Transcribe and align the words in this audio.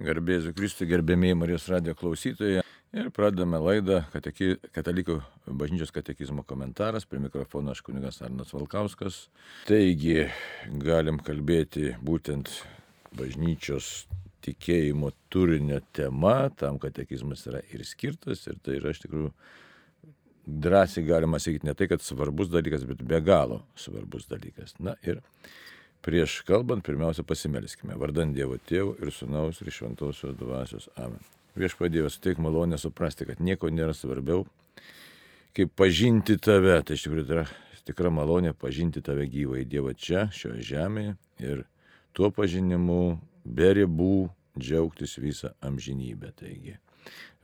Garbėsiu 0.00 0.54
Kristų, 0.56 0.86
gerbėmiai 0.88 1.36
Marijos 1.36 1.66
radio 1.68 1.92
klausytojai. 1.92 2.62
Ir 2.96 3.10
pradedame 3.12 3.58
laidą 3.60 3.98
kateki, 4.14 4.54
Katalikų 4.72 5.18
bažnyčios 5.60 5.92
katekizmo 5.92 6.40
komentaras. 6.48 7.04
Prie 7.04 7.20
mikrofono 7.20 7.74
aš 7.74 7.82
kunigas 7.84 8.22
Arnas 8.24 8.54
Valkauskas. 8.56 9.26
Taigi, 9.68 10.24
galim 10.80 11.20
kalbėti 11.20 11.92
būtent 12.00 12.48
bažnyčios 13.12 14.08
tikėjimo 14.40 15.12
turinio 15.28 15.82
tema. 15.92 16.48
Tam 16.56 16.80
katekizmas 16.80 17.44
yra 17.52 17.60
ir 17.68 17.84
skirtas. 17.84 18.46
Ir 18.48 18.56
tai 18.64 18.78
yra 18.80 18.94
iš 18.96 19.04
tikrųjų 19.04 19.34
drąsiai 20.64 21.04
galima 21.04 21.38
sakyti 21.44 21.68
ne 21.68 21.76
tai, 21.76 21.90
kad 21.92 22.00
svarbus 22.00 22.48
dalykas, 22.48 22.88
bet 22.88 23.04
be 23.04 23.20
galo 23.20 23.66
svarbus 23.76 24.32
dalykas. 24.32 24.78
Na 24.80 24.96
ir 25.04 25.20
Prieš 26.00 26.40
kalbant, 26.48 26.84
pirmiausia 26.86 27.24
pasimelskime, 27.28 27.96
vardant 28.00 28.32
Dievo 28.36 28.56
Tėvų 28.56 28.94
ir 29.02 29.12
Sūnaus 29.12 29.60
ir 29.60 29.72
Šventosios 29.74 30.36
Dvasios. 30.38 30.88
Amen. 30.96 31.20
Vieš 31.58 31.74
padėjus 31.76 32.20
teik 32.22 32.38
malonę 32.40 32.78
suprasti, 32.80 33.26
kad 33.28 33.42
nieko 33.42 33.68
nėra 33.68 33.92
svarbiau, 33.96 34.46
kaip 35.56 35.74
pažinti 35.76 36.38
tave. 36.40 36.78
Tai 36.86 36.96
iš 36.96 37.04
tikrųjų 37.04 37.26
yra 37.26 37.44
tikra 37.90 38.12
malonė 38.14 38.54
pažinti 38.54 39.02
tave 39.02 39.26
gyvai 39.30 39.64
Dievą 39.68 39.94
čia, 39.98 40.28
šioje 40.34 40.62
žemėje 40.70 41.16
ir 41.42 41.64
tuo 42.16 42.30
pažinimu 42.34 43.18
be 43.44 43.72
ribų 43.80 44.30
džiaugtis 44.58 45.16
visą 45.22 45.52
amžinybę. 45.64 46.32
Taigi, 46.38 46.76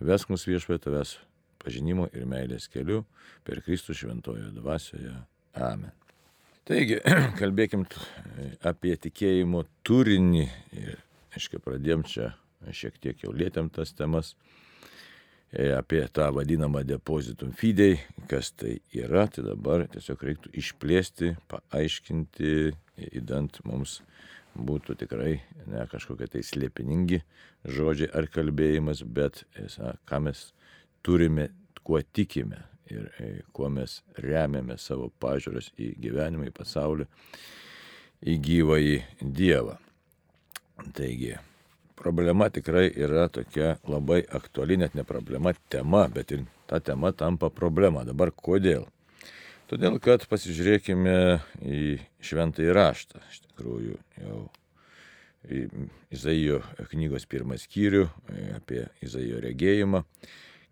vesk 0.01 0.31
mus 0.31 0.47
viešpė 0.47 0.79
tavęs 0.87 1.17
pažinimo 1.63 2.09
ir 2.15 2.27
meilės 2.31 2.71
keliu 2.71 3.05
per 3.47 3.63
Kristų 3.67 3.97
šventojo 3.99 4.53
dvasioje. 4.55 5.17
Amen. 5.57 6.06
Taigi, 6.67 6.97
kalbėkim 7.41 7.85
apie 8.67 8.97
tikėjimo 8.99 9.61
turinį. 9.87 10.47
Ir, 10.75 10.97
aiškiai, 11.39 11.63
pradėjom 11.63 12.03
čia 12.11 12.33
šiek 12.75 12.97
tiek 12.99 13.23
jau 13.23 13.31
lėtėm 13.31 13.69
tas 13.71 13.95
temas. 13.95 14.33
E, 15.55 15.69
apie 15.71 16.01
tą 16.11 16.27
vadinamą 16.35 16.83
depozitum 16.83 17.55
fidei, 17.55 18.01
kas 18.27 18.51
tai 18.59 18.81
yra, 18.99 19.29
tai 19.31 19.47
dabar 19.47 19.87
tiesiog 19.95 20.27
reiktų 20.27 20.57
išplėsti, 20.59 21.37
paaiškinti, 21.53 22.55
įdant 23.15 23.63
mums 23.63 24.01
būtų 24.59 24.99
tikrai 25.05 25.37
ne 25.71 25.87
kažkokie 25.93 26.27
tai 26.33 26.43
slėpiningi 26.43 27.23
žodžiai 27.63 28.11
ar 28.11 28.27
kalbėjimas, 28.27 29.07
bet 29.07 29.45
esa, 29.63 29.95
ką 30.11 30.25
mes 30.27 30.49
turime, 31.07 31.53
kuo 31.87 32.03
tikime 32.03 32.65
ir 32.93 33.09
e, 33.21 33.31
kuo 33.57 33.69
mes 33.73 34.01
remiame 34.23 34.79
savo 34.81 35.11
pažiūras 35.23 35.73
į 35.81 35.93
gyvenimą, 36.03 36.49
į 36.51 36.55
pasaulį, 36.57 37.07
į 38.27 38.37
gyvąjį 38.47 38.97
Dievą. 39.37 39.77
Taigi, 40.97 41.37
problema 41.97 42.51
tikrai 42.53 42.91
yra 42.93 43.29
tokia 43.33 43.77
labai 43.89 44.21
aktuali, 44.39 44.77
net 44.81 44.95
ne 44.95 45.07
problema, 45.09 45.55
tema, 45.73 46.07
bet 46.13 46.35
ir 46.37 46.45
ta 46.69 46.81
tema 46.81 47.13
tampa 47.13 47.51
problema. 47.51 48.05
Dabar 48.05 48.33
kodėl? 48.35 48.87
Todėl, 49.67 49.97
kad 49.99 50.23
pasižiūrėkime 50.31 51.17
į 51.67 51.97
šventąjį 52.23 52.75
raštą. 52.77 53.23
Iš 53.33 53.41
tikrųjų, 53.49 53.97
jau 54.23 54.45
Izaijo 56.11 56.61
knygos 56.91 57.27
pirmą 57.31 57.59
skyrių 57.59 58.05
apie 58.57 58.85
Izaijo 59.03 59.41
regėjimą. 59.43 60.03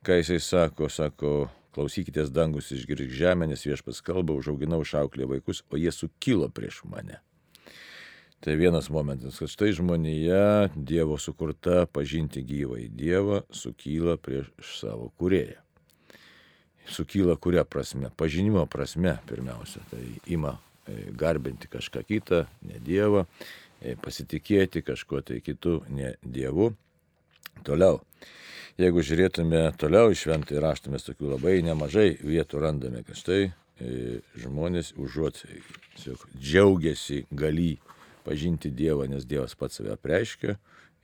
Ką 0.04 0.18
jisai 0.20 0.40
sako, 0.42 0.88
sako, 0.92 1.34
klausykitės 1.74 2.32
dangus 2.34 2.70
išgirk 2.74 3.12
žemę, 3.12 3.50
nes 3.50 3.66
viešpas 3.66 4.02
kalba, 4.06 4.36
užauginau 4.38 4.82
šauklį 4.86 5.30
vaikus, 5.36 5.64
o 5.70 5.80
jie 5.80 5.92
sukilo 5.94 6.48
prieš 6.54 6.84
mane. 6.88 7.20
Tai 8.44 8.56
vienas 8.60 8.90
momentas, 8.92 9.38
kad 9.40 9.48
štai 9.48 9.70
žmonėje 9.72 10.68
Dievo 10.76 11.16
sukurta 11.16 11.86
pažinti 11.88 12.42
gyvą 12.44 12.76
į 12.82 12.90
Dievą 12.92 13.38
sukyla 13.48 14.18
prieš 14.20 14.50
savo 14.82 15.08
kurėją. 15.16 15.62
Sukyla 16.84 17.38
kuria 17.40 17.64
prasme? 17.64 18.10
Pažinimo 18.12 18.66
prasme 18.68 19.16
pirmiausia. 19.24 19.80
Tai 19.88 20.02
ima 20.28 20.58
e, 20.84 21.06
garbinti 21.16 21.70
kažką 21.72 22.04
kitą, 22.04 22.42
ne 22.68 22.82
Dievą, 22.84 23.24
e, 23.80 23.96
pasitikėti 23.96 24.84
kažkuo 24.84 25.22
tai 25.24 25.40
kitu, 25.40 25.78
ne 25.88 26.12
Dievu. 26.20 26.74
Toliau 27.64 28.00
Jeigu 28.74 29.04
žiūrėtume 29.06 29.68
toliau 29.78 30.10
iš 30.10 30.24
šventai 30.24 30.58
raštą, 30.58 30.90
mes 30.90 31.04
tokių 31.06 31.28
labai 31.36 31.60
nemažai 31.62 32.16
vietų 32.26 32.58
randame, 32.58 33.04
kad 33.06 33.14
štai 33.20 33.42
e, 33.46 33.50
žmonės 34.42 34.90
užuot 34.98 35.38
džiaugiasi 36.34 37.20
gali 37.30 37.76
pažinti 38.26 38.72
Dievą, 38.74 39.06
nes 39.12 39.28
Dievas 39.30 39.54
pats 39.54 39.78
save 39.78 39.94
preiškia, 40.02 40.56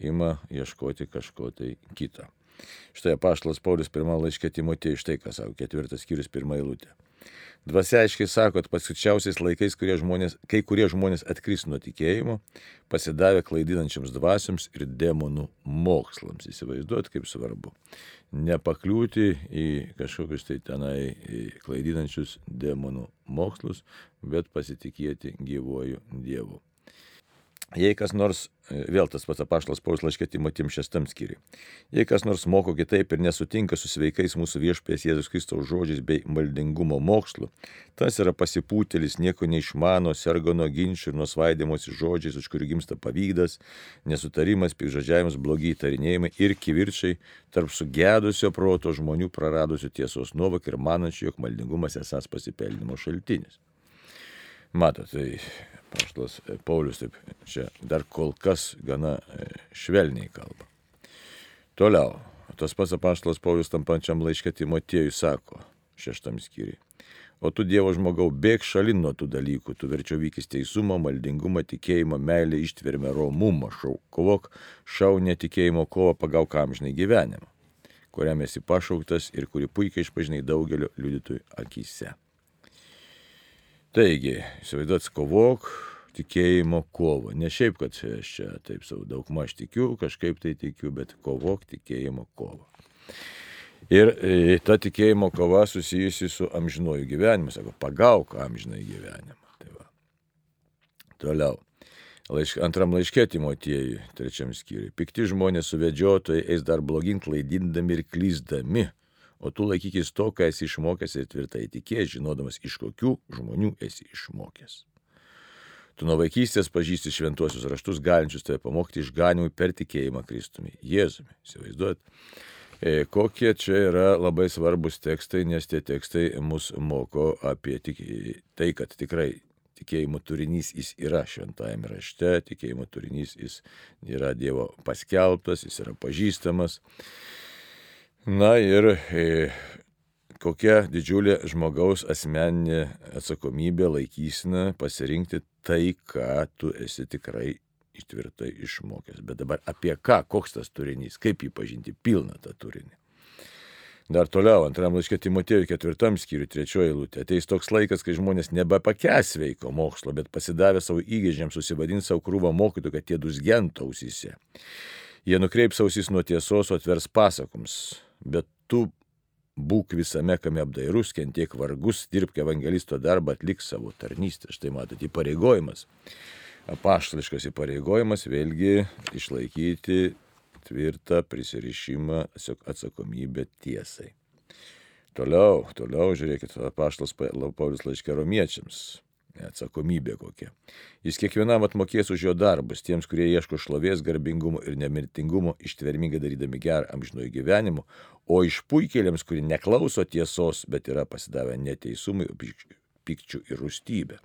ima 0.02 0.32
ieškoti 0.50 1.06
kažko 1.12 1.52
tai 1.54 1.76
kito. 1.94 2.26
Štai 2.90 3.14
apaštalas 3.14 3.62
Paulius 3.62 3.92
pirmą 3.92 4.18
laiškė 4.18 4.50
Timotėjui, 4.50 4.98
štai 4.98 5.20
ką 5.22 5.30
sako, 5.36 5.54
ketvirtas 5.62 6.02
skyrius 6.02 6.26
pirmą 6.26 6.58
eilutę. 6.58 6.90
Dvasia 7.68 8.00
aiškiai 8.00 8.28
sako, 8.30 8.56
kad 8.56 8.70
paskutčiausiais 8.72 9.40
laikais 9.42 9.76
kurie 9.76 9.98
žmonės, 10.00 10.38
kai 10.48 10.62
kurie 10.64 10.86
žmonės 10.88 11.26
atkris 11.28 11.66
nuo 11.68 11.76
tikėjimo, 11.82 12.38
pasidavę 12.90 13.42
klaidinančiams 13.44 14.14
dvasiams 14.14 14.70
ir 14.72 14.86
demonų 14.88 15.44
mokslams. 15.64 16.48
Įsivaizduot, 16.48 17.12
kaip 17.12 17.28
svarbu. 17.28 17.74
Nepakliūti 18.32 19.28
į 19.52 19.66
kažkokius 20.00 20.48
tai 20.48 20.58
tenai 20.64 20.96
klaidinančius 21.66 22.38
demonų 22.48 23.04
mokslus, 23.28 23.84
bet 24.24 24.48
pasitikėti 24.56 25.36
gyvoju 25.36 26.00
Dievu. 26.24 26.62
Jei 27.78 27.94
kas 27.94 28.10
nors, 28.10 28.48
e, 28.66 28.80
vėl 28.90 29.06
tas 29.06 29.22
pats 29.22 29.44
apaštalas 29.44 29.78
Paulius 29.78 30.02
laiškė 30.02 30.26
Timotim 30.26 30.66
šeštam 30.74 31.04
skyriui, 31.06 31.36
jei 31.94 32.02
kas 32.08 32.24
nors 32.26 32.42
moko 32.50 32.74
kitaip 32.74 33.14
ir 33.14 33.22
nesutinka 33.22 33.78
su 33.78 33.86
sveikais 33.86 34.34
mūsų 34.34 34.62
viešpės 34.64 35.04
Jėzus 35.06 35.30
Kristaus 35.30 35.68
žodžiais 35.70 36.00
bei 36.02 36.24
maldingumo 36.26 36.98
mokslu, 36.98 37.46
tas 37.94 38.18
yra 38.18 38.34
pasipūtėlis, 38.34 39.20
nieko 39.22 39.46
neišmano, 39.46 40.16
serga 40.18 40.50
nuo 40.50 40.66
ginčių 40.66 41.12
ir 41.12 41.20
nuo 41.22 41.30
svaidimosi 41.30 41.94
žodžiais, 41.94 42.42
už 42.42 42.50
kurių 42.50 42.72
gimsta 42.74 42.98
pavydas, 42.98 43.60
nesutarimas, 44.02 44.74
pikžodžiavimas, 44.74 45.38
blogi 45.38 45.70
įtarinėjimai 45.76 46.34
ir 46.42 46.58
kivirčiai 46.58 47.20
tarp 47.54 47.70
sugedusio 47.70 48.50
proto 48.50 48.90
žmonių 48.90 49.30
praradusių 49.30 49.94
tiesos 49.94 50.34
nuovok 50.34 50.66
ir 50.66 50.82
manančių, 50.90 51.30
jog 51.30 51.42
maldingumas 51.46 52.02
esas 52.02 52.26
pasipelnimo 52.26 52.98
šaltinis. 52.98 53.62
Matot, 54.72 55.10
tai 55.10 55.40
paštas 55.90 56.40
Paulius 56.64 57.00
taip 57.02 57.16
čia 57.42 57.64
dar 57.82 58.04
kol 58.06 58.30
kas 58.38 58.76
gana 58.86 59.16
e, 59.18 59.48
švelniai 59.74 60.30
kalba. 60.30 60.68
Toliau, 61.74 62.20
tas 62.60 62.76
pats 62.78 62.94
apaštalas 62.94 63.42
Paulius 63.42 63.72
tam 63.72 63.82
pačiam 63.88 64.22
laiškė 64.22 64.52
Timotiejui 64.54 65.10
sako, 65.10 65.58
šeštam 65.98 66.38
skyriui. 66.38 66.78
O 67.40 67.50
tu 67.50 67.64
Dievo 67.64 67.90
žmogau, 67.96 68.28
bėg 68.30 68.62
šalin 68.62 69.00
nuo 69.00 69.14
tų 69.16 69.26
dalykų, 69.32 69.74
tu 69.80 69.88
verčiau 69.90 70.20
vykis 70.20 70.46
teisumą, 70.52 71.00
maldingumą, 71.00 71.64
tikėjimą, 71.66 72.20
meilę, 72.20 72.60
ištvermę, 72.60 73.10
romumą, 73.16 73.72
šau, 73.80 73.96
kovok, 74.12 74.50
šau 74.84 75.16
netikėjimo 75.24 75.86
kovą 75.88 76.14
pagauk 76.20 76.58
amžinai 76.60 76.92
gyvenimą, 76.94 77.48
kuriam 78.12 78.44
esi 78.44 78.60
pašauktas 78.60 79.32
ir 79.32 79.48
kuri 79.48 79.72
puikiai 79.72 80.04
išpažinai 80.04 80.44
daugelio 80.44 80.92
liudytojų 81.00 81.46
akise. 81.64 82.12
Taigi, 83.90 84.36
įsivaizduot, 84.62 85.08
kovok 85.10 85.64
tikėjimo 86.14 86.84
kovą. 86.94 87.32
Ne 87.34 87.48
šiaip, 87.50 87.80
kad 87.80 87.96
aš 87.96 88.28
čia 88.36 88.46
taip 88.66 88.84
savo 88.86 89.02
daug 89.08 89.26
maž 89.34 89.56
tikiu, 89.58 89.96
kažkaip 89.98 90.38
tai 90.42 90.52
tikiu, 90.58 90.92
bet 90.94 91.16
kovok 91.26 91.64
tikėjimo 91.72 92.28
kovą. 92.38 92.62
Ir 93.90 94.12
e, 94.14 94.60
ta 94.62 94.76
tikėjimo 94.78 95.32
kova 95.34 95.64
susijusi 95.66 96.28
su 96.30 96.46
amžinuoju 96.54 97.08
gyvenimu, 97.10 97.50
sako, 97.50 97.74
pagauk 97.82 98.36
amžinai 98.38 98.84
gyvenimą. 98.86 99.50
Tai 99.58 99.74
va. 99.74 99.88
Toliau. 101.18 101.58
Laišk, 102.30 102.60
antram 102.62 102.94
laiškė 102.94 103.26
Timotiejui, 103.32 103.98
trečiam 104.14 104.54
skyriui. 104.54 104.92
Pikti 104.94 105.26
žmonės 105.26 105.72
suvedžiotojai 105.72 106.44
eis 106.54 106.62
dar 106.62 106.78
blogin 106.78 107.18
klaidindami 107.18 107.98
ir 107.98 108.06
klyzdami 108.06 108.86
o 109.40 109.50
tu 109.50 109.66
laikykis 109.68 110.12
to, 110.12 110.28
ką 110.36 110.50
esi 110.50 110.68
išmokęs 110.68 111.16
ir 111.16 111.26
tvirtai 111.32 111.66
tikės, 111.72 112.14
žinodamas, 112.14 112.60
iš 112.64 112.78
kokių 112.82 113.16
žmonių 113.36 113.74
esi 113.82 114.06
išmokęs. 114.12 114.84
Tu 116.00 116.06
nuo 116.08 116.16
vaikystės 116.16 116.70
pažįsti 116.72 117.12
šventuosius 117.12 117.66
raštus, 117.68 118.00
galinčius 118.00 118.46
tave 118.46 118.60
pamokyti 118.62 119.02
išganimui 119.04 119.52
per 119.52 119.74
tikėjimą 119.76 120.22
Kristumi. 120.28 120.72
Jėzumi, 120.80 121.34
įsivaizduot. 121.44 122.00
E, 122.80 123.04
kokie 123.04 123.52
čia 123.52 123.82
yra 123.90 124.06
labai 124.16 124.46
svarbus 124.48 124.96
tekstai, 125.04 125.42
nes 125.44 125.68
tie 125.68 125.82
tekstai 125.84 126.30
mus 126.40 126.70
moko 126.80 127.34
apie 127.44 127.76
tik, 127.84 128.00
tai, 128.56 128.70
kad 128.72 128.96
tikrai 128.96 129.34
tikėjimo 129.80 130.22
turinys 130.24 130.72
jis 130.76 130.94
yra 131.00 131.26
šventajame 131.28 131.92
rašte, 131.92 132.32
tikėjimo 132.48 132.86
turinys 132.88 133.36
jis 133.36 133.60
yra 134.08 134.32
Dievo 134.36 134.70
paskelbtas, 134.86 135.66
jis 135.68 135.80
yra 135.84 135.94
pažįstamas. 136.00 136.80
Na 138.26 138.52
ir 138.60 138.84
e, 139.16 139.24
kokia 140.42 140.82
didžiulė 140.92 141.38
žmogaus 141.48 142.04
asmeninė 142.04 142.82
atsakomybė 143.16 143.88
laikysina 143.94 144.70
pasirinkti 144.76 145.40
tai, 145.64 145.96
ką 145.96 146.44
tu 146.60 146.74
esi 146.76 147.06
tikrai 147.08 147.54
tvirtai 148.10 148.50
išmokęs. 148.64 149.20
Bet 149.24 149.40
dabar 149.40 149.60
apie 149.68 149.94
ką, 149.96 150.22
koks 150.28 150.56
tas 150.56 150.72
turinys, 150.72 151.18
kaip 151.20 151.44
jį 151.44 151.52
pažinti 151.54 151.92
pilną 151.92 152.38
tą 152.42 152.54
turinį. 152.56 152.96
Dar 154.10 154.26
toliau, 154.26 154.64
antram 154.66 154.96
laiškė 154.98 155.20
Timotėjui 155.22 155.68
ketvirtam 155.70 156.16
skyriui, 156.18 156.48
trečioji 156.50 156.96
lūtė. 156.96 157.22
Ateis 157.22 157.46
toks 157.46 157.70
laikas, 157.70 158.02
kai 158.02 158.16
žmonės 158.18 158.50
nebepakęs 158.50 159.36
veiko 159.38 159.70
mokslo, 159.70 160.10
bet 160.16 160.32
pasidavę 160.34 160.82
savo 160.82 160.98
įgėdžiams 160.98 161.54
susivadins 161.54 162.10
savo 162.10 162.24
krūvą 162.26 162.50
mokytų, 162.50 162.90
kad 162.96 163.06
tie 163.06 163.20
dusgento 163.22 163.86
ausyse. 163.86 164.34
Jie 165.28 165.38
nukreips 165.38 165.78
ausis 165.84 166.10
nuo 166.10 166.24
tiesos, 166.26 166.72
o 166.72 166.80
atvers 166.80 167.06
pasakoms. 167.06 168.00
Bet 168.20 168.48
tu 168.70 168.86
būk 169.60 169.94
visame, 169.98 170.36
kame 170.40 170.62
apdairus, 170.64 171.12
kentiek 171.16 171.54
vargus, 171.58 172.06
dirbk 172.12 172.40
evangelisto 172.44 172.98
darbą, 172.98 173.34
atlik 173.36 173.62
savo 173.64 173.92
tarnystę. 173.96 174.52
Štai 174.54 174.72
matote, 174.74 175.08
įpareigojimas. 175.08 175.86
Apaštališkas 176.70 177.48
įpareigojimas 177.50 178.26
vėlgi 178.30 178.84
išlaikyti 179.16 180.00
tvirtą 180.68 181.22
prisirišimą, 181.26 182.26
atsakomybę 182.68 183.46
tiesai. 183.64 184.12
Toliau, 185.16 185.64
toliau 185.74 186.12
žiūrėkit, 186.14 186.54
apaštas 186.68 187.16
Paulius 187.18 187.82
laiškė 187.88 188.14
romiečiams. 188.14 189.00
Atsakomybė 189.48 190.16
kokia. 190.20 190.50
Jis 191.06 191.18
kiekvienam 191.22 191.64
atmokės 191.66 192.12
už 192.12 192.26
jo 192.28 192.34
darbus, 192.36 192.84
tiems, 192.86 193.08
kurie 193.10 193.28
ieško 193.30 193.58
šlovės, 193.60 194.04
garbingumo 194.04 194.60
ir 194.66 194.76
nemirtingumo, 194.80 195.56
ištvermingai 195.64 196.20
darydami 196.22 196.60
gerą 196.62 196.90
amžinojo 196.94 197.32
gyvenimo, 197.34 197.86
o 198.28 198.42
išpuikėliams, 198.46 199.24
kurie 199.26 199.42
neklauso 199.46 200.04
tiesos, 200.04 200.64
bet 200.70 200.90
yra 200.92 201.06
pasidavę 201.08 201.56
neteisumui, 201.58 202.28
pikčių 203.08 203.44
ir 203.48 203.62
rūstybę. 203.62 204.20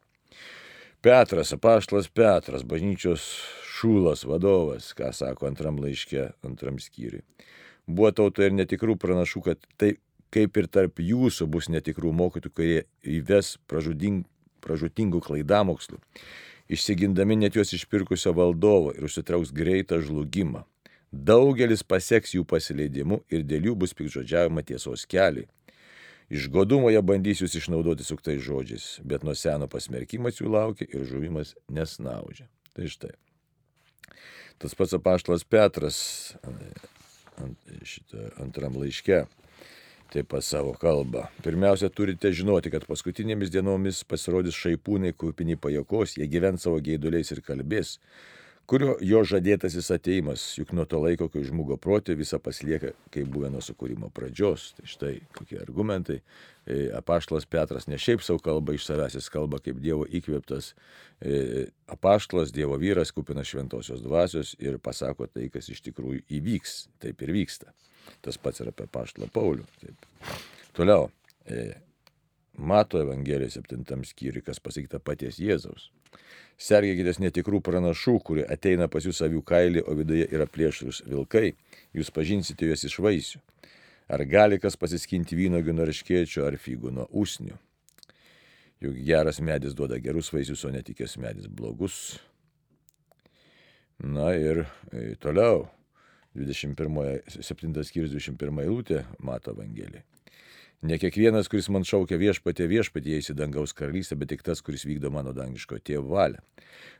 Petras, 1.05 1.53
apaštlas 1.53 2.07
Petras, 2.09 2.63
bažnyčios 2.65 3.25
šūlas, 3.75 4.23
vadovas, 4.25 4.89
ką 4.97 5.11
sako 5.13 5.49
antram 5.51 5.77
laiške, 5.81 6.31
antram 6.45 6.79
skyriui. 6.81 7.21
Buvo 7.85 8.09
tauta 8.17 8.47
ir 8.47 8.55
netikrų 8.57 8.95
pranašų, 8.97 9.41
kad 9.45 9.67
tai 9.77 9.91
kaip 10.33 10.57
ir 10.57 10.67
tarp 10.71 10.99
jūsų 10.99 11.47
bus 11.51 11.69
netikrų 11.71 12.11
mokytų, 12.15 12.51
kurie 12.51 12.79
įves 13.05 13.55
pražuding, 13.69 14.25
pražutingų 14.65 15.21
klaidamokslų, 15.25 16.01
išsigindami 16.67 17.37
net 17.39 17.55
juos 17.55 17.73
išpirkusio 17.77 18.33
valdovo 18.35 18.93
ir 18.95 19.05
užsitrauks 19.07 19.53
greitą 19.55 20.01
žlugimą. 20.01 20.65
Daugelis 21.15 21.85
paseks 21.85 22.33
jų 22.35 22.43
pasileidimu 22.49 23.21
ir 23.31 23.45
dėl 23.47 23.69
jų 23.69 23.75
bus 23.85 23.93
pikžodžiavimo 23.95 24.65
tiesos 24.65 25.05
keliai 25.07 25.45
Iš 26.29 26.47
godumo 26.49 26.89
jie 26.89 27.01
bandys 27.05 27.43
jūs 27.43 27.53
išnaudoti 27.59 28.05
suktais 28.05 28.41
žodžiais, 28.41 28.85
bet 29.05 29.23
nuo 29.25 29.35
seno 29.37 29.67
pasmerkimas 29.69 30.39
jų 30.39 30.49
laukia 30.55 30.87
ir 30.89 31.05
žuvimas 31.05 31.53
nesnaudžia. 31.69 32.47
Tai 32.73 32.89
štai. 32.89 33.11
Tas 34.57 34.73
pats 34.73 34.95
apaštalas 34.97 35.45
Petras 35.45 35.99
ant, 36.47 37.59
šitą, 37.85 38.31
antram 38.41 38.77
laiške 38.79 39.25
taip 40.13 40.29
pat 40.33 40.45
savo 40.45 40.73
kalbą. 40.79 41.25
Pirmiausia, 41.45 41.89
turite 41.93 42.31
žinoti, 42.35 42.71
kad 42.73 42.85
paskutinėmis 42.89 43.51
dienomis 43.53 44.03
pasirodys 44.07 44.57
šaipūnai, 44.59 45.15
kupini 45.17 45.57
pajokos, 45.59 46.17
jie 46.19 46.27
gyvens 46.31 46.65
savo 46.65 46.79
geiduliais 46.83 47.31
ir 47.33 47.41
kalbės, 47.45 47.97
kurio 48.69 48.95
jo 49.05 49.21
žadėtasis 49.27 49.91
ateimas, 49.93 50.43
juk 50.59 50.73
nuo 50.77 50.85
to 50.89 50.99
laiko, 51.01 51.27
kai 51.29 51.43
žmogo 51.45 51.77
protė 51.81 52.15
visą 52.17 52.39
pasilieka, 52.41 52.93
kaip 53.13 53.29
buvę 53.31 53.51
nuo 53.53 53.61
sukūrimo 53.65 54.09
pradžios. 54.13 54.71
Tai 54.77 54.89
štai 54.89 55.13
kokie 55.37 55.59
argumentai. 55.61 56.19
E, 56.65 56.87
apaštlas 56.97 57.45
Petras 57.45 57.85
ne 57.91 57.99
šiaip 58.01 58.23
savo 58.25 58.41
kalba 58.41 58.73
iš 58.73 58.87
savęs, 58.87 59.19
jis 59.19 59.29
kalba 59.33 59.61
kaip 59.61 59.77
Dievo 59.83 60.07
įkvėptas 60.09 60.71
e, 61.21 61.67
apaštlas, 61.93 62.53
Dievo 62.55 62.79
vyras, 62.81 63.13
kupinas 63.13 63.51
šventosios 63.51 64.01
dvasios 64.05 64.55
ir 64.57 64.79
pasako 64.81 65.29
tai, 65.29 65.49
kas 65.53 65.69
iš 65.69 65.83
tikrųjų 65.85 66.25
įvyks. 66.39 66.79
Taip 67.05 67.21
ir 67.21 67.35
vyksta. 67.37 67.75
Tas 68.25 68.37
pats 68.41 68.63
yra 68.63 68.73
apie 68.73 68.87
apaštlą 68.87 69.29
Paulių. 69.33 69.65
Taip. 69.81 70.07
Toliau. 70.77 71.09
E, 71.45 71.67
Mato 72.57 72.99
Evangelijos 73.01 73.57
7 73.59 74.05
skyriui, 74.07 74.43
kas 74.45 74.61
pasakyta 74.63 74.99
paties 75.03 75.39
Jėzaus. 75.43 75.89
Sergėkitės 76.55 77.19
netikrų 77.19 77.59
pranašų, 77.65 78.13
kurie 78.23 78.45
ateina 78.47 78.87
pas 78.87 79.03
jūs 79.03 79.19
avių 79.25 79.41
kailį, 79.43 79.83
o 79.83 79.95
viduje 79.99 80.27
yra 80.31 80.47
plėšrus 80.47 81.01
vilkai, 81.09 81.49
jūs 81.91 82.13
pažinsite 82.15 82.69
juos 82.69 82.85
iš 82.87 82.95
vaisių. 83.03 83.41
Ar 84.07 84.23
gali 84.29 84.59
kas 84.61 84.77
pasiskinti 84.79 85.35
vynogių 85.35 85.73
nuo 85.75 85.87
arškėčio 85.87 86.45
ar 86.47 86.55
figų 86.61 86.93
nuo 86.95 87.09
usnių? 87.11 87.57
Juk 88.85 88.95
geras 89.07 89.41
medis 89.41 89.75
duoda 89.75 89.97
gerus 89.99 90.31
vaisius, 90.31 90.63
o 90.67 90.71
netikės 90.71 91.17
medis 91.19 91.49
blogus. 91.49 92.19
Na 93.99 94.33
ir 94.35 94.65
e, 94.91 95.15
toliau, 95.19 95.65
21, 96.35 97.21
7 97.41 97.87
skyrius 97.87 98.13
21 98.15 98.61
eilutė 98.65 99.05
mato 99.23 99.55
Evangeliją. 99.55 100.03
Ne 100.85 100.99
kiekvienas, 101.01 101.47
kuris 101.49 101.65
man 101.73 101.85
šaukia 101.87 102.17
viešpatė 102.21 102.67
viešpatė 102.69 103.15
įeis 103.15 103.31
į 103.31 103.35
dangaus 103.39 103.71
karalystę, 103.73 104.17
bet 104.19 104.29
tik 104.29 104.43
tas, 104.45 104.59
kuris 104.61 104.83
vykdo 104.85 105.09
mano 105.09 105.31
dangiško 105.33 105.79
tėvo 105.81 106.11
valią. 106.13 106.43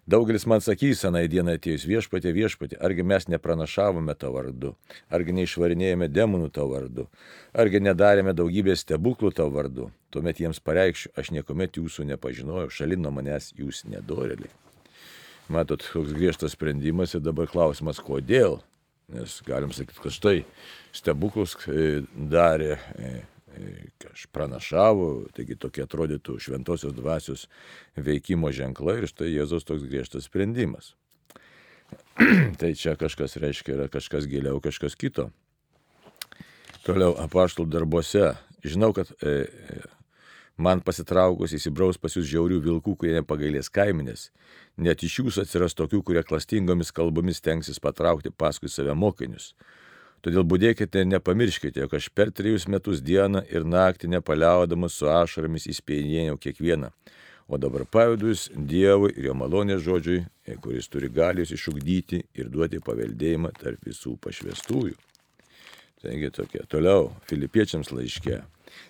Daugelis 0.10 0.48
man 0.50 0.64
sakys, 0.64 1.04
senai 1.04 1.28
dieną 1.30 1.58
atėjus 1.60 1.86
viešpatė 1.90 2.32
viešpatė, 2.34 2.80
argi 2.82 3.06
mes 3.06 3.28
nepranašavome 3.30 4.16
tavo 4.18 4.40
vardu, 4.40 4.74
argi 5.14 5.36
neišvarinėjome 5.38 6.10
demonų 6.10 6.50
tavo 6.56 6.74
vardu, 6.74 7.08
argi 7.54 7.84
nedarėme 7.86 8.34
daugybės 8.34 8.86
stebuklų 8.88 9.34
tavo 9.38 9.54
vardu. 9.60 9.90
Tuomet 10.10 10.42
jiems 10.42 10.64
pareikščiau, 10.66 11.14
aš 11.20 11.34
niekuomet 11.36 11.78
jūsų 11.78 12.08
nepažinojau, 12.16 12.72
šalin 12.74 13.06
nuo 13.06 13.12
manęs 13.14 13.52
jūs 13.60 13.84
nedoreliai. 13.92 14.54
Matot, 15.52 15.84
koks 15.94 16.16
griežtas 16.16 16.56
sprendimas 16.58 17.14
ir 17.14 17.22
dabar 17.22 17.46
klausimas, 17.52 18.02
kodėl. 18.02 18.64
Nes 19.14 19.38
galim 19.46 19.74
sakyti, 19.76 20.02
kad 20.02 20.14
štai 20.14 20.40
stebuklus 20.96 21.54
e, 21.70 22.02
darė 22.16 22.78
e, 22.98 23.12
aš 24.12 24.26
pranašavo, 24.34 25.10
taigi 25.36 25.58
tokie 25.60 25.84
atrodytų 25.86 26.38
šventosios 26.42 26.96
dvasios 26.96 27.46
veikimo 27.96 28.52
ženklai 28.56 29.00
ir 29.02 29.10
štai 29.12 29.32
Jėzaus 29.32 29.68
toks 29.68 29.86
griežtas 29.88 30.28
sprendimas. 30.30 30.94
tai 32.60 32.74
čia 32.76 32.96
kažkas 33.00 33.38
reiškia, 33.42 33.76
yra 33.78 33.88
kažkas 33.92 34.28
giliau, 34.32 34.60
kažkas 34.64 34.98
kito. 35.00 35.30
Toliau 36.86 37.16
apaštų 37.18 37.66
darbuose. 37.70 38.34
Žinau, 38.66 38.92
kad 38.98 39.10
e, 39.22 39.46
e, 39.46 39.82
man 40.58 40.82
pasitraukus 40.82 41.54
įsibraus 41.58 42.00
pas 42.02 42.16
jūs 42.16 42.28
žiaurių 42.30 42.60
vilkų, 42.64 42.96
kurie 43.00 43.16
nepagailės 43.18 43.70
kaiminės. 43.74 44.30
Net 44.78 45.04
iš 45.04 45.20
jūsų 45.22 45.46
atsiras 45.46 45.76
tokių, 45.78 46.02
kurie 46.04 46.24
klastingomis 46.24 46.94
kalbomis 46.96 47.42
tenksis 47.44 47.82
patraukti 47.84 48.32
paskui 48.32 48.72
save 48.72 48.96
mokinius. 48.96 49.54
Todėl 50.26 50.42
būdėkite 50.48 51.04
ir 51.04 51.10
nepamirškite, 51.12 51.84
jog 51.84 51.92
aš 52.00 52.10
per 52.10 52.32
trejus 52.34 52.66
metus 52.72 53.04
dieną 53.06 53.44
ir 53.52 53.68
naktį 53.68 54.10
nepaliaudamas 54.16 54.96
su 54.98 55.10
ašaromis 55.12 55.68
įspėjinėjau 55.70 56.40
kiekvieną. 56.42 56.90
O 57.46 57.60
dabar 57.62 57.84
pavydus 57.86 58.48
Dievui 58.58 59.12
ir 59.14 59.28
jo 59.28 59.36
malonės 59.38 59.84
žodžiui, 59.86 60.24
kuris 60.64 60.90
turi 60.90 61.12
galius 61.14 61.54
išugdyti 61.54 62.24
ir 62.34 62.50
duoti 62.50 62.82
paveldėjimą 62.82 63.54
tarp 63.60 63.86
visų 63.86 64.16
pašvestųjų. 64.24 64.98
Taigi 66.02 66.32
tokia. 66.34 66.66
Toliau, 66.70 67.12
filipiečiams 67.30 67.94
laiške. 67.94 68.42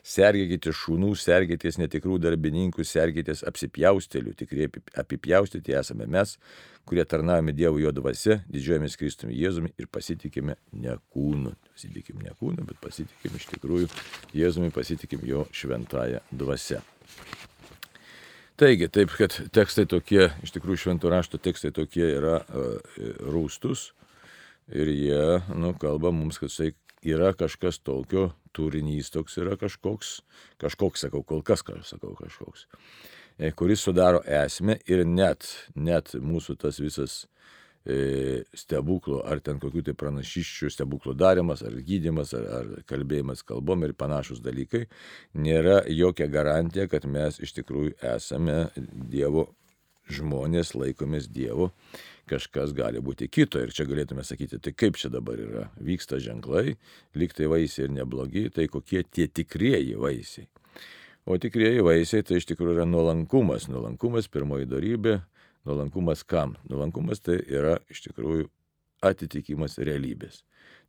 Sergėkite 0.06 0.74
šunų, 0.75 1.13
sergėtės 1.20 1.80
netikrų 1.82 2.20
darbininkų, 2.24 2.86
sergėtės 2.88 3.44
apsipjaustelių, 3.48 4.36
tikrai 4.39 4.70
apipjaustyti 5.01 5.75
esame 5.77 6.08
mes, 6.10 6.36
kurie 6.86 7.06
tarnaujame 7.10 7.56
Dievo 7.56 7.80
jo 7.82 7.94
dvasia, 7.96 8.39
didžiuojamės 8.51 8.98
Kristumi 9.01 9.38
Jėzumi 9.39 9.74
ir 9.82 9.89
pasitikime 9.92 10.58
ne 10.74 10.98
kūnu. 11.13 11.56
Pasitikim 11.74 12.22
ne 12.24 12.36
kūnu, 12.39 12.65
bet 12.70 12.82
pasitikim 12.84 13.39
iš 13.39 13.50
tikrųjų 13.56 13.89
Jėzumi, 14.38 14.74
pasitikim 14.75 15.25
jo 15.25 15.48
šventąją 15.56 16.22
dvasę. 16.32 16.82
Taigi, 18.56 18.88
taip, 18.88 19.12
kad 19.20 19.34
tekstai 19.51 19.84
tokie, 19.92 20.30
iš 20.46 20.54
tikrųjų 20.56 20.86
šventų 20.86 21.10
rašto 21.12 21.39
tekstai 21.44 21.74
tokie 21.75 22.06
yra 22.08 22.38
uh, 22.39 22.77
rūstus 23.27 23.89
ir 24.72 24.88
jie, 24.94 25.24
nu, 25.60 25.74
kalba 25.75 26.13
mums, 26.15 26.39
kad 26.39 26.54
tai 26.54 26.72
yra 27.04 27.34
kažkas 27.36 27.82
tokio, 27.84 28.30
turinys 28.56 29.12
toks 29.14 29.38
yra 29.42 29.58
kažkoks, 29.60 30.18
kažkoks, 30.62 31.06
sakau, 31.06 31.24
kol 31.28 31.44
kas, 31.46 31.64
sakau, 31.88 32.16
kažkoks, 32.18 32.68
e, 33.38 33.52
kuris 33.52 33.84
sudaro 33.86 34.24
esmę 34.26 34.80
ir 34.88 35.06
net, 35.08 35.48
net 35.76 36.16
mūsų 36.16 36.58
tas 36.64 36.80
visas 36.80 37.26
e, 37.86 38.44
stebuklų, 38.56 39.20
ar 39.28 39.44
ten 39.46 39.60
kokių 39.62 39.86
tai 39.90 39.98
pranašiščių 40.00 40.72
stebuklų 40.74 41.18
darimas, 41.20 41.66
ar 41.66 41.76
gydimas, 41.86 42.34
ar, 42.38 42.48
ar 42.62 42.72
kalbėjimas 42.90 43.44
kalbom 43.48 43.86
ir 43.86 43.94
panašus 43.98 44.42
dalykai, 44.46 44.86
nėra 45.36 45.84
jokia 45.92 46.30
garantija, 46.32 46.88
kad 46.92 47.06
mes 47.06 47.42
iš 47.44 47.58
tikrųjų 47.60 47.98
esame 48.16 48.66
Dievo 49.12 49.50
žmonės, 50.12 50.74
laikomės 50.78 51.30
Dievo 51.32 51.72
kažkas 52.30 52.74
gali 52.78 53.02
būti 53.06 53.30
kito. 53.30 53.62
Ir 53.62 53.74
čia 53.76 53.86
galėtume 53.90 54.26
sakyti, 54.26 54.60
tai 54.60 54.74
kaip 54.74 54.98
čia 55.02 55.12
dabar 55.14 55.40
yra, 55.42 55.68
vyksta 55.78 56.20
ženklai, 56.22 56.76
liktai 57.18 57.50
vaisiai 57.52 57.88
ir 57.88 57.96
neblogi, 58.00 58.50
tai 58.54 58.68
kokie 58.72 59.04
tie 59.06 59.28
tikrieji 59.28 59.98
vaisiai. 60.02 60.50
O 61.26 61.38
tikrieji 61.42 61.82
vaisiai 61.86 62.26
tai 62.26 62.38
iš 62.38 62.50
tikrųjų 62.52 62.80
yra 62.80 62.90
nuolankumas. 62.90 63.66
Nuolankumas, 63.72 64.30
pirmoji 64.30 64.70
darybė, 64.70 65.20
Nuolankumas 65.66 66.24
kam? 66.24 66.56
Nuolankumas 66.70 67.24
tai 67.26 67.40
yra 67.50 67.80
iš 67.90 68.04
tikrųjų 68.06 68.46
atitikimas 69.06 69.80
realybės. 69.82 70.44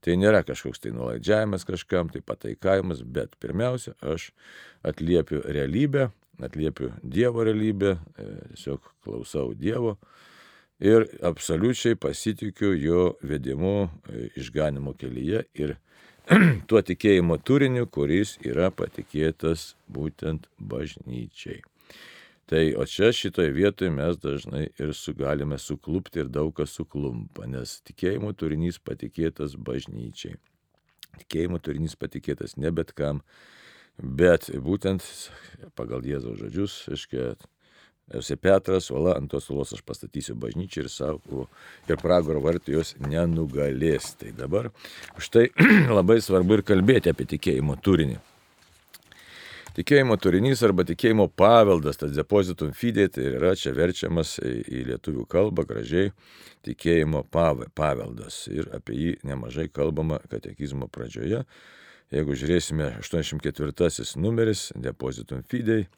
Tai 0.05 0.17
nėra 0.21 0.43
kažkoks 0.45 0.83
tai 0.85 0.93
nuolaidžiavimas 0.93 1.65
kažkam, 1.67 2.11
tai 2.13 2.21
pataikavimas, 2.21 3.01
bet 3.01 3.39
pirmiausia, 3.41 3.95
aš 4.05 4.31
atliepiu 4.87 5.41
realybę, 5.41 6.11
atliepiu 6.43 6.93
Dievo 7.03 7.45
realybę, 7.45 7.97
e, 8.19 8.29
tiesiog 8.55 8.93
klausau 9.05 9.55
Dievo 9.55 9.97
ir 10.81 11.07
absoliučiai 11.23 11.97
pasitikiu 11.97 12.75
jo 12.77 13.03
vedimu 13.23 13.77
e, 13.87 14.29
išganimo 14.37 14.93
kelyje 14.99 15.45
ir 15.55 15.77
tuo 16.69 16.83
tikėjimo 16.83 17.39
turiniu, 17.39 17.87
kuris 17.87 18.37
yra 18.43 18.73
patikėtas 18.75 19.75
būtent 19.87 20.49
bažnyčiai. 20.59 21.63
Tai 22.47 22.63
o 22.79 22.85
čia 22.87 23.11
šitoje 23.15 23.51
vietoje 23.51 23.91
mes 23.91 24.19
dažnai 24.23 24.69
ir 24.79 24.93
su, 24.95 25.15
galime 25.19 25.59
suklupti 25.59 26.23
ir 26.23 26.29
daug 26.31 26.53
kas 26.55 26.77
suklumpa, 26.79 27.47
nes 27.51 27.81
tikėjimo 27.87 28.31
turinys 28.39 28.79
patikėtas 28.79 29.57
bažnyčiai. 29.59 30.37
Tikėjimo 31.23 31.59
turinys 31.59 31.97
patikėtas 31.99 32.55
ne 32.61 32.71
bet 32.71 32.93
kam, 32.95 33.23
bet 33.99 34.51
būtent 34.63 35.05
pagal 35.79 36.05
Jėzaus 36.07 36.41
žodžius, 36.41 36.81
aiškiai, 36.93 37.35
Esi 38.15 38.37
Petras, 38.39 38.87
uola 38.95 39.17
ant 39.19 39.27
tos 39.33 39.49
uolos 39.51 39.73
aš 39.75 39.81
pastatysiu 39.83 40.37
bažnyčią 40.39 40.85
ir 40.85 40.89
savo, 40.95 41.49
ir 41.91 41.99
pragaro 41.99 42.39
vartų 42.45 42.77
jos 42.77 42.93
nenugalės. 43.03 44.13
Tai 44.21 44.31
dabar 44.39 44.69
štai 45.19 45.49
labai 45.99 46.21
svarbu 46.23 46.61
ir 46.61 46.63
kalbėti 46.69 47.11
apie 47.11 47.27
tikėjimo 47.35 47.75
turinį. 47.83 48.21
Tikėjimo 49.77 50.15
turinys 50.23 50.63
arba 50.65 50.87
tikėjimo 50.89 51.27
paveldas, 51.37 51.99
tas 52.01 52.15
depozitum 52.15 52.71
fidei, 52.73 53.11
tai 53.13 53.27
yra 53.35 53.51
čia 53.59 53.75
verčiamas 53.77 54.39
į 54.41 54.87
lietuvių 54.93 55.27
kalbą 55.29 55.67
gražiai 55.69 56.15
tikėjimo 56.65 57.27
paveldas. 57.33 58.45
Ir 58.55 58.71
apie 58.79 59.01
jį 59.01 59.17
nemažai 59.27 59.67
kalbama 59.69 60.23
katekizmo 60.31 60.87
pradžioje. 60.89 61.43
Jeigu 62.15 62.37
žiūrėsime 62.39 62.93
84 63.03 64.05
numeris, 64.23 64.69
depozitum 64.79 65.43
fidei, 65.43 65.89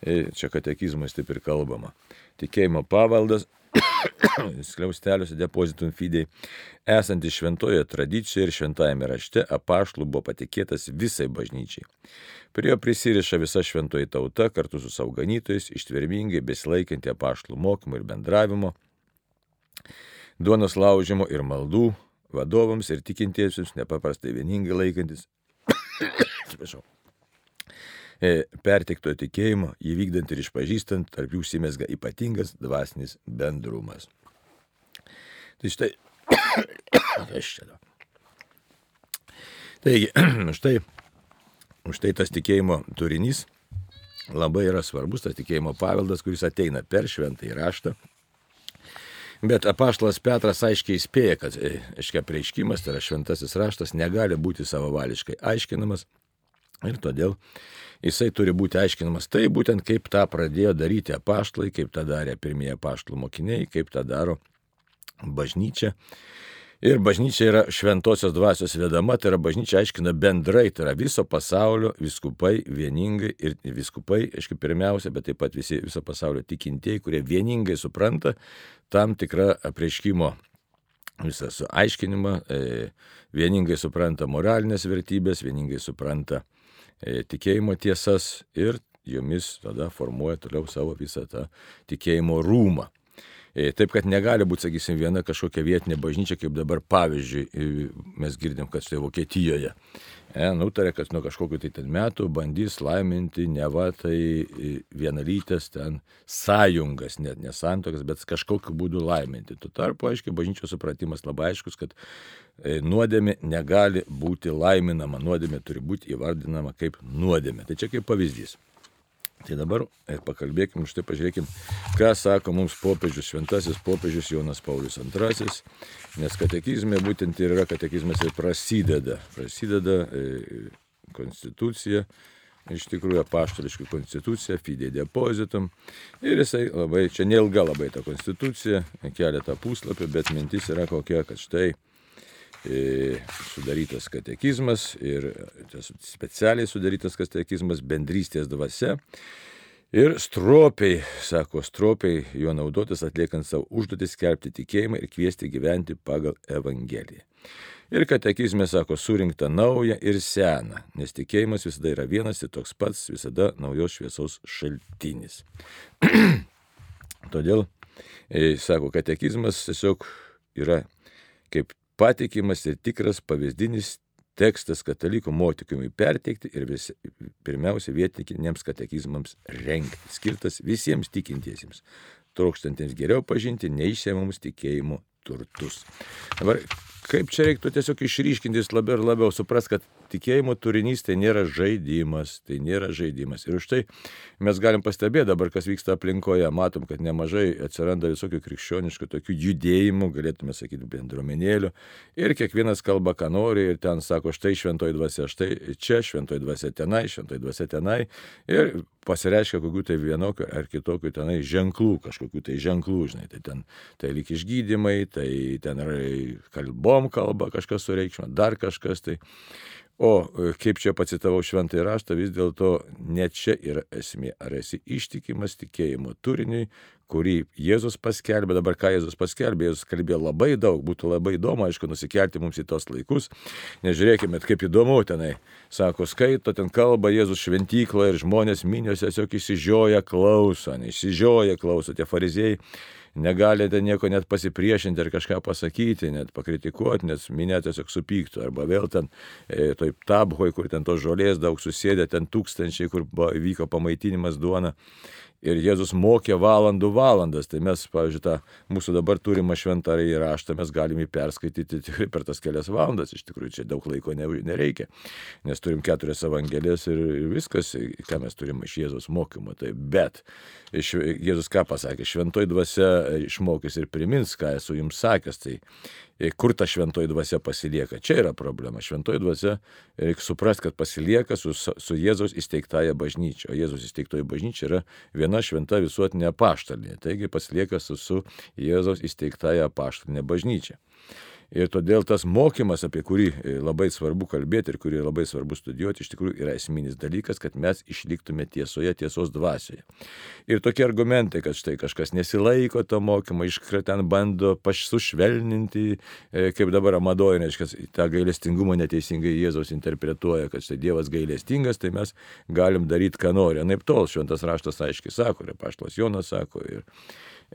e, 0.00 0.30
čia 0.32 0.48
katekizmas 0.48 1.12
taip 1.12 1.28
ir 1.34 1.42
kalbama. 1.44 1.92
Tikėjimo 2.40 2.86
paveldas, 2.88 3.44
skliausteliuose 4.70 5.36
depozitum 5.36 5.92
fidei, 5.92 6.24
esantis 6.88 7.36
šventoje 7.36 7.84
tradicijoje 7.84 8.48
ir 8.48 8.54
šventajame 8.56 9.12
rašte 9.12 9.44
apaštlų 9.44 10.08
buvo 10.08 10.24
patikėtas 10.30 10.88
visai 10.88 11.28
bažnyčiai. 11.28 11.84
Prie 12.56 12.72
jo 12.72 12.80
prisiriša 12.80 13.36
visa 13.44 13.60
šventoji 13.60 14.08
tauta 14.08 14.48
kartu 14.48 14.80
su 14.80 14.88
savo 14.88 15.12
ganytojais, 15.20 15.68
ištvermingai 15.76 16.40
besilaikanti 16.40 17.12
apaštlų 17.12 17.60
mokymo 17.60 18.00
ir 18.00 18.08
bendravimo, 18.08 18.72
duonos 20.40 20.80
laužimo 20.80 21.28
ir 21.28 21.44
maldų 21.44 21.90
vadovams 22.32 22.88
ir 22.88 23.04
tikintiesiems 23.04 23.76
nepaprastai 23.76 24.32
vieningai 24.32 24.86
laikantis 24.86 25.28
atsiprašau, 26.04 26.82
e, 28.20 28.32
pertikto 28.64 29.14
tikėjimo, 29.18 29.72
įvykdant 29.80 30.32
ir 30.34 30.44
išpažįstant, 30.44 31.10
tarp 31.14 31.34
jų 31.34 31.42
užsimesga 31.44 31.88
ypatingas 31.94 32.54
dvasinis 32.60 33.16
bendrumas. 33.26 34.08
Tai 35.58 35.74
štai, 35.74 35.92
aš 37.40 37.52
čia. 37.58 37.68
Taigi, 39.82 40.10
štai, 40.58 40.78
štai 41.94 42.14
tas 42.18 42.34
tikėjimo 42.34 42.82
turinys 42.98 43.44
labai 44.34 44.66
yra 44.68 44.82
svarbus, 44.84 45.24
tas 45.24 45.36
tikėjimo 45.38 45.74
paveldas, 45.78 46.22
kuris 46.24 46.44
ateina 46.46 46.82
per 46.84 47.08
šventą 47.08 47.48
įraštą, 47.48 47.94
Bet 49.42 49.66
apaštalas 49.70 50.18
Petras 50.18 50.64
aiškiai 50.66 50.98
įspėja, 50.98 51.36
kad, 51.38 51.56
aiškiai, 51.98 52.24
prieiškimas, 52.26 52.82
tai 52.82 52.96
yra 52.96 53.02
šventasis 53.04 53.54
raštas, 53.58 53.94
negali 53.94 54.34
būti 54.34 54.66
savavališkai 54.66 55.38
aiškinamas 55.52 56.08
ir 56.86 56.98
todėl 57.02 57.36
jisai 58.02 58.30
turi 58.34 58.54
būti 58.54 58.78
aiškinamas 58.78 59.30
tai 59.30 59.46
būtent 59.50 59.82
kaip 59.86 60.10
tą 60.10 60.24
pradėjo 60.30 60.74
daryti 60.74 61.14
apaštalai, 61.14 61.70
kaip 61.74 61.90
tą 61.94 62.04
darė 62.06 62.34
pirmieji 62.38 62.74
apaštalų 62.74 63.22
mokiniai, 63.26 63.66
kaip 63.70 63.90
tą 63.94 64.04
daro 64.06 64.38
bažnyčia. 65.22 65.94
Ir 66.78 67.00
bažnyčia 67.02 67.46
yra 67.50 67.60
šventosios 67.74 68.30
dvasios 68.30 68.76
vedama, 68.78 69.16
tai 69.18 69.32
yra 69.32 69.38
bažnyčia 69.42 69.80
aiškina 69.80 70.12
bendrai, 70.14 70.68
tai 70.70 70.84
yra 70.84 70.92
viso 70.94 71.24
pasaulio 71.26 71.90
viskupai 71.98 72.60
vieningai 72.70 73.32
ir 73.34 73.56
viskupai, 73.74 74.28
aišku, 74.30 74.54
pirmiausia, 74.62 75.10
bet 75.10 75.26
taip 75.26 75.40
pat 75.42 75.56
visi 75.58 75.80
viso 75.82 76.04
pasaulio 76.06 76.44
tikintieji, 76.46 77.02
kurie 77.02 77.24
vieningai 77.26 77.74
supranta 77.76 78.36
tam 78.94 79.16
tikrą 79.18 79.56
apreiškimo 79.66 80.30
visą 81.24 81.50
suaiškinimą, 81.50 82.34
e, 82.46 82.60
vieningai 83.34 83.76
supranta 83.76 84.30
moralinės 84.30 84.86
vertybės, 84.86 85.42
vieningai 85.42 85.80
supranta 85.82 86.44
e, 87.02 87.24
tikėjimo 87.26 87.74
tiesas 87.74 88.44
ir 88.54 88.78
jomis 89.02 89.56
tada 89.64 89.90
formuoja 89.90 90.38
toliau 90.46 90.70
savo 90.70 90.94
visą 90.94 91.26
tą 91.26 91.48
tikėjimo 91.90 92.38
rūmą. 92.46 92.86
E, 93.58 93.72
taip, 93.74 93.90
kad 93.90 94.06
negali 94.06 94.46
būti, 94.46 94.68
sakysim, 94.68 94.98
viena 95.00 95.24
kažkokia 95.26 95.64
vietinė 95.66 95.96
bažnyčia, 95.98 96.36
kaip 96.38 96.52
dabar 96.54 96.78
pavyzdžiui, 96.94 97.48
e, 97.50 97.86
mes 98.22 98.36
girdim, 98.38 98.68
kad 98.70 98.84
štai 98.86 99.00
Vokietijoje 99.02 99.72
e, 99.72 100.50
nutarė, 100.54 100.92
kad 100.94 101.10
nuo 101.10 101.24
kažkokiu 101.24 101.58
tai 101.64 101.72
ten 101.74 101.88
metų 101.90 102.28
bandys 102.30 102.78
laiminti 102.84 103.48
ne 103.50 103.66
va 103.74 103.88
tai 103.98 104.14
e, 104.14 104.70
vienalytės 105.02 105.72
ten 105.74 105.98
sąjungas, 106.30 107.18
net 107.24 107.42
nesantokas, 107.42 108.06
bet 108.06 108.22
kažkokiu 108.30 108.76
būdu 108.78 109.02
laiminti. 109.02 109.58
Tuo 109.58 109.74
tarpu, 109.74 110.12
aiškiai, 110.12 110.36
bažnyčios 110.38 110.76
supratimas 110.76 111.26
labai 111.26 111.50
aiškus, 111.50 111.80
kad 111.82 111.98
nuodėmė 112.62 113.40
negali 113.42 114.04
būti 114.06 114.54
laiminama, 114.54 115.18
nuodėmė 115.18 115.64
turi 115.66 115.82
būti 115.82 116.14
įvardinama 116.14 116.76
kaip 116.78 117.02
nuodėmė. 117.02 117.66
Tai 117.66 117.80
čia 117.80 117.90
kaip 117.90 118.06
pavyzdys. 118.06 118.54
Tai 119.46 119.56
dabar 119.56 119.84
pakalbėkim, 120.26 120.86
štai 120.88 121.04
pažiūrėkim, 121.06 121.46
ką 121.98 122.10
sako 122.18 122.54
mums 122.56 122.74
popiežius, 122.80 123.28
šventasis 123.30 123.78
popiežius 123.86 124.32
Jonas 124.32 124.60
Paulius 124.64 124.98
II, 124.98 125.50
nes 126.18 126.38
katekizme 126.40 126.98
būtent 127.04 127.38
ir 127.40 127.54
yra 127.54 127.66
katekizmas 127.68 128.24
ir 128.26 128.34
prasideda, 128.36 129.20
prasideda 129.36 130.00
e, 130.10 130.24
konstitucija, 131.16 132.02
iš 132.74 132.88
tikrųjų 132.92 133.22
apaštališka 133.22 133.86
konstitucija, 133.88 134.58
fidei 134.60 134.90
depozitum. 134.92 135.70
Ir 136.20 136.42
jisai 136.42 136.66
labai, 136.68 137.06
čia 137.12 137.24
neilga 137.28 137.64
labai 137.70 137.88
ta 137.94 138.02
konstitucija, 138.04 138.82
keletą 139.16 139.56
puslapį, 139.62 140.10
bet 140.18 140.34
mintis 140.36 140.68
yra 140.74 140.88
kokia, 140.90 141.22
kad 141.28 141.40
štai 141.40 141.70
sudarytas 142.64 144.08
katekizmas 144.12 144.90
ir 145.00 145.30
specialiai 146.02 146.66
sudarytas 146.66 147.16
katekizmas 147.16 147.82
bendrystės 147.84 148.48
dvasia. 148.50 148.96
Ir 149.94 150.18
stropiai, 150.20 150.98
sako, 151.24 151.62
stropiai 151.64 152.20
juo 152.36 152.52
naudotis 152.52 153.00
atliekant 153.06 153.46
savo 153.48 153.64
užduotį 153.72 154.08
skelbti 154.10 154.50
tikėjimą 154.58 154.98
ir 155.00 155.08
kviesti 155.08 155.48
gyventi 155.48 155.96
pagal 155.96 156.34
Evangeliją. 156.44 157.24
Ir 157.88 158.04
katekizme, 158.04 158.66
sako, 158.68 158.98
surinkta 159.00 159.48
nauja 159.48 159.94
ir 160.04 160.18
sena, 160.20 160.82
nes 160.92 161.16
tikėjimas 161.16 161.64
visada 161.64 161.94
yra 161.94 162.04
vienas 162.04 162.42
ir 162.44 162.50
toks 162.52 162.74
pats, 162.76 163.06
visada 163.08 163.54
naujos 163.56 163.96
šviesos 163.96 164.34
šaltinis. 164.44 165.38
Todėl, 167.32 167.64
e, 168.28 168.58
sako, 168.60 168.92
katekizmas 168.92 169.62
tiesiog 169.70 170.04
yra 170.60 170.82
kaip 171.48 171.72
patikimas 171.98 172.64
ir 172.66 172.78
tikras 172.82 173.20
pavyzdinis 173.20 173.96
tekstas 174.38 174.84
katalikų 174.86 175.32
motikimui 175.34 175.90
perteikti 175.90 176.50
ir 176.54 176.68
vis, 176.70 176.90
pirmiausia 177.46 177.94
vietinėms 177.96 178.62
katekizmams 178.66 179.34
rengti, 179.64 179.98
skirtas 180.14 180.60
visiems 180.64 181.10
tikintiesiems, 181.14 181.82
trokštantiems 182.38 182.94
geriau 182.98 183.24
pažinti 183.26 183.70
neišsiemamus 183.72 184.38
tikėjimo 184.44 185.00
turtus. 185.26 185.82
Dabar 186.38 186.62
kaip 187.08 187.30
čia 187.32 187.46
reiktų 187.48 187.72
tiesiog 187.72 188.02
išryškintis 188.04 188.70
labiau 188.76 188.98
ir 188.98 189.04
labiau, 189.06 189.32
supras, 189.34 189.68
kad 189.70 189.84
tikėjimo 190.12 190.54
turinys 190.60 191.04
tai 191.04 191.16
nėra 191.20 191.44
žaidimas, 191.48 192.38
tai 192.46 192.58
nėra 192.64 192.90
žaidimas. 192.96 193.44
Ir 193.48 193.58
už 193.58 193.68
tai 193.70 193.80
mes 194.44 194.60
galim 194.62 194.84
pastebėti 194.84 195.28
dabar, 195.30 195.50
kas 195.52 195.68
vyksta 195.68 195.96
aplinkoje, 195.96 196.48
matom, 196.54 196.86
kad 196.88 197.02
nemažai 197.04 197.50
atsiranda 197.64 198.10
visokių 198.12 198.40
krikščioniškų 198.44 199.08
tokių 199.14 199.36
judėjimų, 199.46 200.10
galėtume 200.16 200.56
sakyti, 200.56 200.88
bendruomenėlių. 200.88 201.72
Ir 202.20 202.36
kiekvienas 202.38 202.84
kalba, 202.84 203.16
ką 203.18 203.30
nori, 203.32 203.68
ir 203.72 203.80
ten 203.82 204.04
sako, 204.04 204.32
štai 204.36 204.54
šventoji 204.58 204.96
dvasia, 204.96 205.28
štai 205.30 205.76
čia, 205.80 206.02
šventoji 206.04 206.44
dvasia 206.44 206.72
tenai, 206.76 207.04
šventoji 207.10 207.44
dvasia 207.44 207.68
tenai. 207.72 208.00
Ir 208.48 208.80
pasireiškia 209.08 209.60
kokių 209.64 209.84
tai 209.88 209.96
vienokių 210.00 210.48
ar 210.52 210.68
kitokių 210.68 211.12
tenai 211.16 211.38
ženklų, 211.46 211.94
kažkokių 212.04 212.42
tai 212.48 212.58
ženklų, 212.60 213.00
žinai, 213.14 213.28
tai 213.32 213.40
ten 213.44 213.64
tai 214.00 214.12
lyg 214.16 214.28
išgydymai, 214.34 214.96
tai 215.12 215.28
ten 215.64 215.80
yra 215.84 215.96
kalbom 216.54 216.97
kalba, 217.14 217.52
kažkas 217.54 217.86
sureikšmė, 217.86 218.26
dar 218.34 218.58
kažkas 218.58 219.04
tai. 219.06 219.20
O 219.98 220.28
kaip 220.62 220.78
čia 220.78 220.92
pacitavau 220.94 221.40
šventąjį 221.42 221.82
raštą, 221.82 222.14
vis 222.14 222.30
dėlto 222.30 222.76
ne 223.02 223.26
čia 223.34 223.56
yra 223.58 223.82
esmė. 223.90 224.30
Ar 224.38 224.54
esi 224.60 224.78
ištikimas 224.86 225.56
tikėjimo 225.58 226.12
turiniui, 226.22 226.68
kurį 227.10 227.34
Jėzus 227.58 227.96
paskelbė, 227.98 228.54
dabar 228.58 228.76
ką 228.78 228.92
Jėzus 228.94 229.16
paskelbė, 229.18 229.70
Jėzus 229.70 229.88
kalbėjo 229.88 230.20
labai 230.28 230.52
daug, 230.60 230.84
būtų 230.86 231.10
labai 231.14 231.34
įdomu, 231.38 231.66
aišku, 231.66 231.88
nusikelti 231.90 232.38
mums 232.38 232.60
į 232.60 232.66
tos 232.68 232.86
laikus, 232.92 233.26
nežiūrėkime, 233.86 234.38
kaip 234.44 234.62
įdomu 234.68 235.00
tenai, 235.08 235.32
sako, 235.72 236.06
skaito, 236.06 236.54
ten 236.54 236.70
kalba 236.70 237.10
Jėzus 237.10 237.42
šventykloje 237.42 238.14
ir 238.14 238.20
žmonės 238.22 238.62
minios 238.68 239.02
tiesiog 239.02 239.34
išsižioja 239.40 240.04
klauso, 240.06 240.76
neišsižioja 240.78 241.58
klauso, 241.58 241.96
tie 241.96 242.06
fariziejai 242.06 242.60
negalite 243.22 243.80
nieko 243.84 244.10
net 244.12 244.28
pasipriešinti 244.30 245.02
ar 245.02 245.10
kažką 245.12 245.40
pasakyti, 245.44 246.12
net 246.14 246.32
pakritikuoti, 246.36 247.08
nes 247.10 247.28
minė 247.34 247.60
tiesiog 247.64 247.92
supyktų. 247.92 248.42
Arba 248.48 248.66
vėl 248.70 248.88
ten, 248.92 249.10
e, 249.48 249.72
toj 249.78 249.94
tabhoj, 250.08 250.52
kur 250.56 250.70
ten 250.72 250.86
tos 250.86 251.02
žolės 251.04 251.40
daug 251.42 251.60
susėdė, 251.60 252.08
ten 252.10 252.26
tūkstančiai, 252.26 252.90
kur 252.92 253.06
vyko 253.34 253.68
pamaitinimas 253.70 254.38
duona 254.40 254.74
ir 255.44 255.60
Jėzus 255.62 255.92
mokė 255.96 256.36
valandų 256.40 256.90
valandas. 256.94 257.48
Tai 257.50 257.60
mes, 257.64 257.84
pavyzdžiui, 257.92 258.22
tą 258.24 258.36
mūsų 258.74 258.94
dabar 258.98 259.20
turimą 259.22 259.56
šventąjį 259.58 260.18
raštą 260.22 260.56
mes 260.58 260.72
galime 260.74 261.06
perskaityti 261.10 261.80
tikrai 261.86 262.08
per 262.12 262.26
tas 262.28 262.42
kelias 262.44 262.70
valandas. 262.72 263.14
Iš 263.16 263.26
tikrųjų, 263.28 263.52
čia 263.58 263.66
daug 263.68 263.86
laiko 263.90 264.14
nereikia, 264.18 264.88
nes 265.48 265.62
turim 265.64 265.82
keturias 265.84 266.24
evangelijas 266.26 266.88
ir 266.90 267.02
viskas, 267.34 267.74
ką 268.08 268.22
mes 268.24 268.38
turim 268.38 268.64
iš 268.66 268.78
Jėzus 268.82 269.10
mokymo. 269.12 269.54
Tai 269.58 269.72
bet 269.74 270.22
Jėzus 270.74 271.50
ką 271.52 271.64
pasakė, 271.68 272.06
šventoji 272.08 272.50
dvasia 272.50 272.90
išmokys 273.28 273.80
ir 273.80 273.88
primins, 273.92 274.36
ką 274.38 274.56
esu 274.58 274.78
jums 274.78 274.98
sakęs. 275.00 275.42
Tai 275.44 275.58
kur 276.36 276.54
ta 276.54 276.66
šventoji 276.66 277.08
dvasia 277.08 277.38
pasilieka. 277.38 278.00
Čia 278.02 278.18
yra 278.22 278.32
problema. 278.36 278.82
Šventoji 278.82 279.20
dvasia, 279.22 279.56
reikia 279.98 280.24
suprasti, 280.24 280.66
kad 280.66 280.74
pasilieka 280.78 281.38
su, 281.38 281.54
su 281.54 281.98
Jėzaus 281.98 282.34
įsteigtaja 282.38 282.96
bažnyčia. 282.98 283.52
O 283.52 283.56
Jėzaus 283.58 283.86
įsteigtoji 283.86 284.26
bažnyčia 284.26 284.66
yra 284.68 284.82
viena 285.14 285.42
šventa 285.44 285.78
visuotinė 285.84 286.32
paštalinė. 286.34 286.98
Taigi 287.02 287.30
pasilieka 287.30 287.78
su, 287.82 287.96
su 287.96 288.22
Jėzaus 288.58 289.04
įsteigtaja 289.06 289.70
paštalinė 289.70 290.26
bažnyčia. 290.26 290.78
Ir 291.48 291.70
todėl 291.72 292.04
tas 292.04 292.26
mokymas, 292.28 292.82
apie 292.84 293.00
kurį 293.06 293.28
e, 293.32 293.52
labai 293.64 293.86
svarbu 293.92 294.26
kalbėti 294.28 294.74
ir 294.74 294.76
kurį 294.80 294.98
labai 295.06 295.24
svarbu 295.24 295.56
studijuoti, 295.56 296.04
iš 296.04 296.10
tikrųjų 296.12 296.34
yra 296.42 296.52
esminis 296.58 296.98
dalykas, 297.00 297.40
kad 297.40 297.54
mes 297.56 297.80
išliktume 297.88 298.44
tiesoje, 298.44 298.92
tiesos 299.00 299.32
dvasioje. 299.32 299.80
Ir 300.44 300.60
tokie 300.64 300.84
argumentai, 300.84 301.40
kad 301.44 301.56
štai 301.56 301.78
kažkas 301.80 302.12
nesilaiko 302.12 302.82
to 302.84 303.00
mokymo, 303.00 303.46
iškrat 303.48 303.88
ten 303.88 304.04
bando 304.12 304.58
sušvelninti, 304.60 305.86
e, 305.96 306.50
kaip 306.52 306.68
dabar 306.74 306.98
Amadoja, 306.98 307.40
reiškia, 307.40 307.70
tą 307.96 308.10
gailestingumą 308.12 308.76
neteisingai 308.82 309.32
Jėzaus 309.38 309.72
interpretuoja, 309.72 310.50
kad 310.52 310.66
štai 310.66 310.76
Dievas 310.84 311.08
gailestingas, 311.08 311.80
tai 311.80 311.94
mes 311.96 312.12
galim 312.52 312.84
daryti, 312.92 313.16
ką 313.24 313.32
nori. 313.32 313.64
Naip 313.64 313.88
tol 313.88 314.04
šventas 314.04 314.44
raštas 314.44 314.84
aiškiai 314.84 315.16
sako, 315.16 315.48
ir 315.48 315.56
Paštlas 315.56 315.96
Jonas 315.96 316.28
sako, 316.28 316.60
ir 316.68 316.84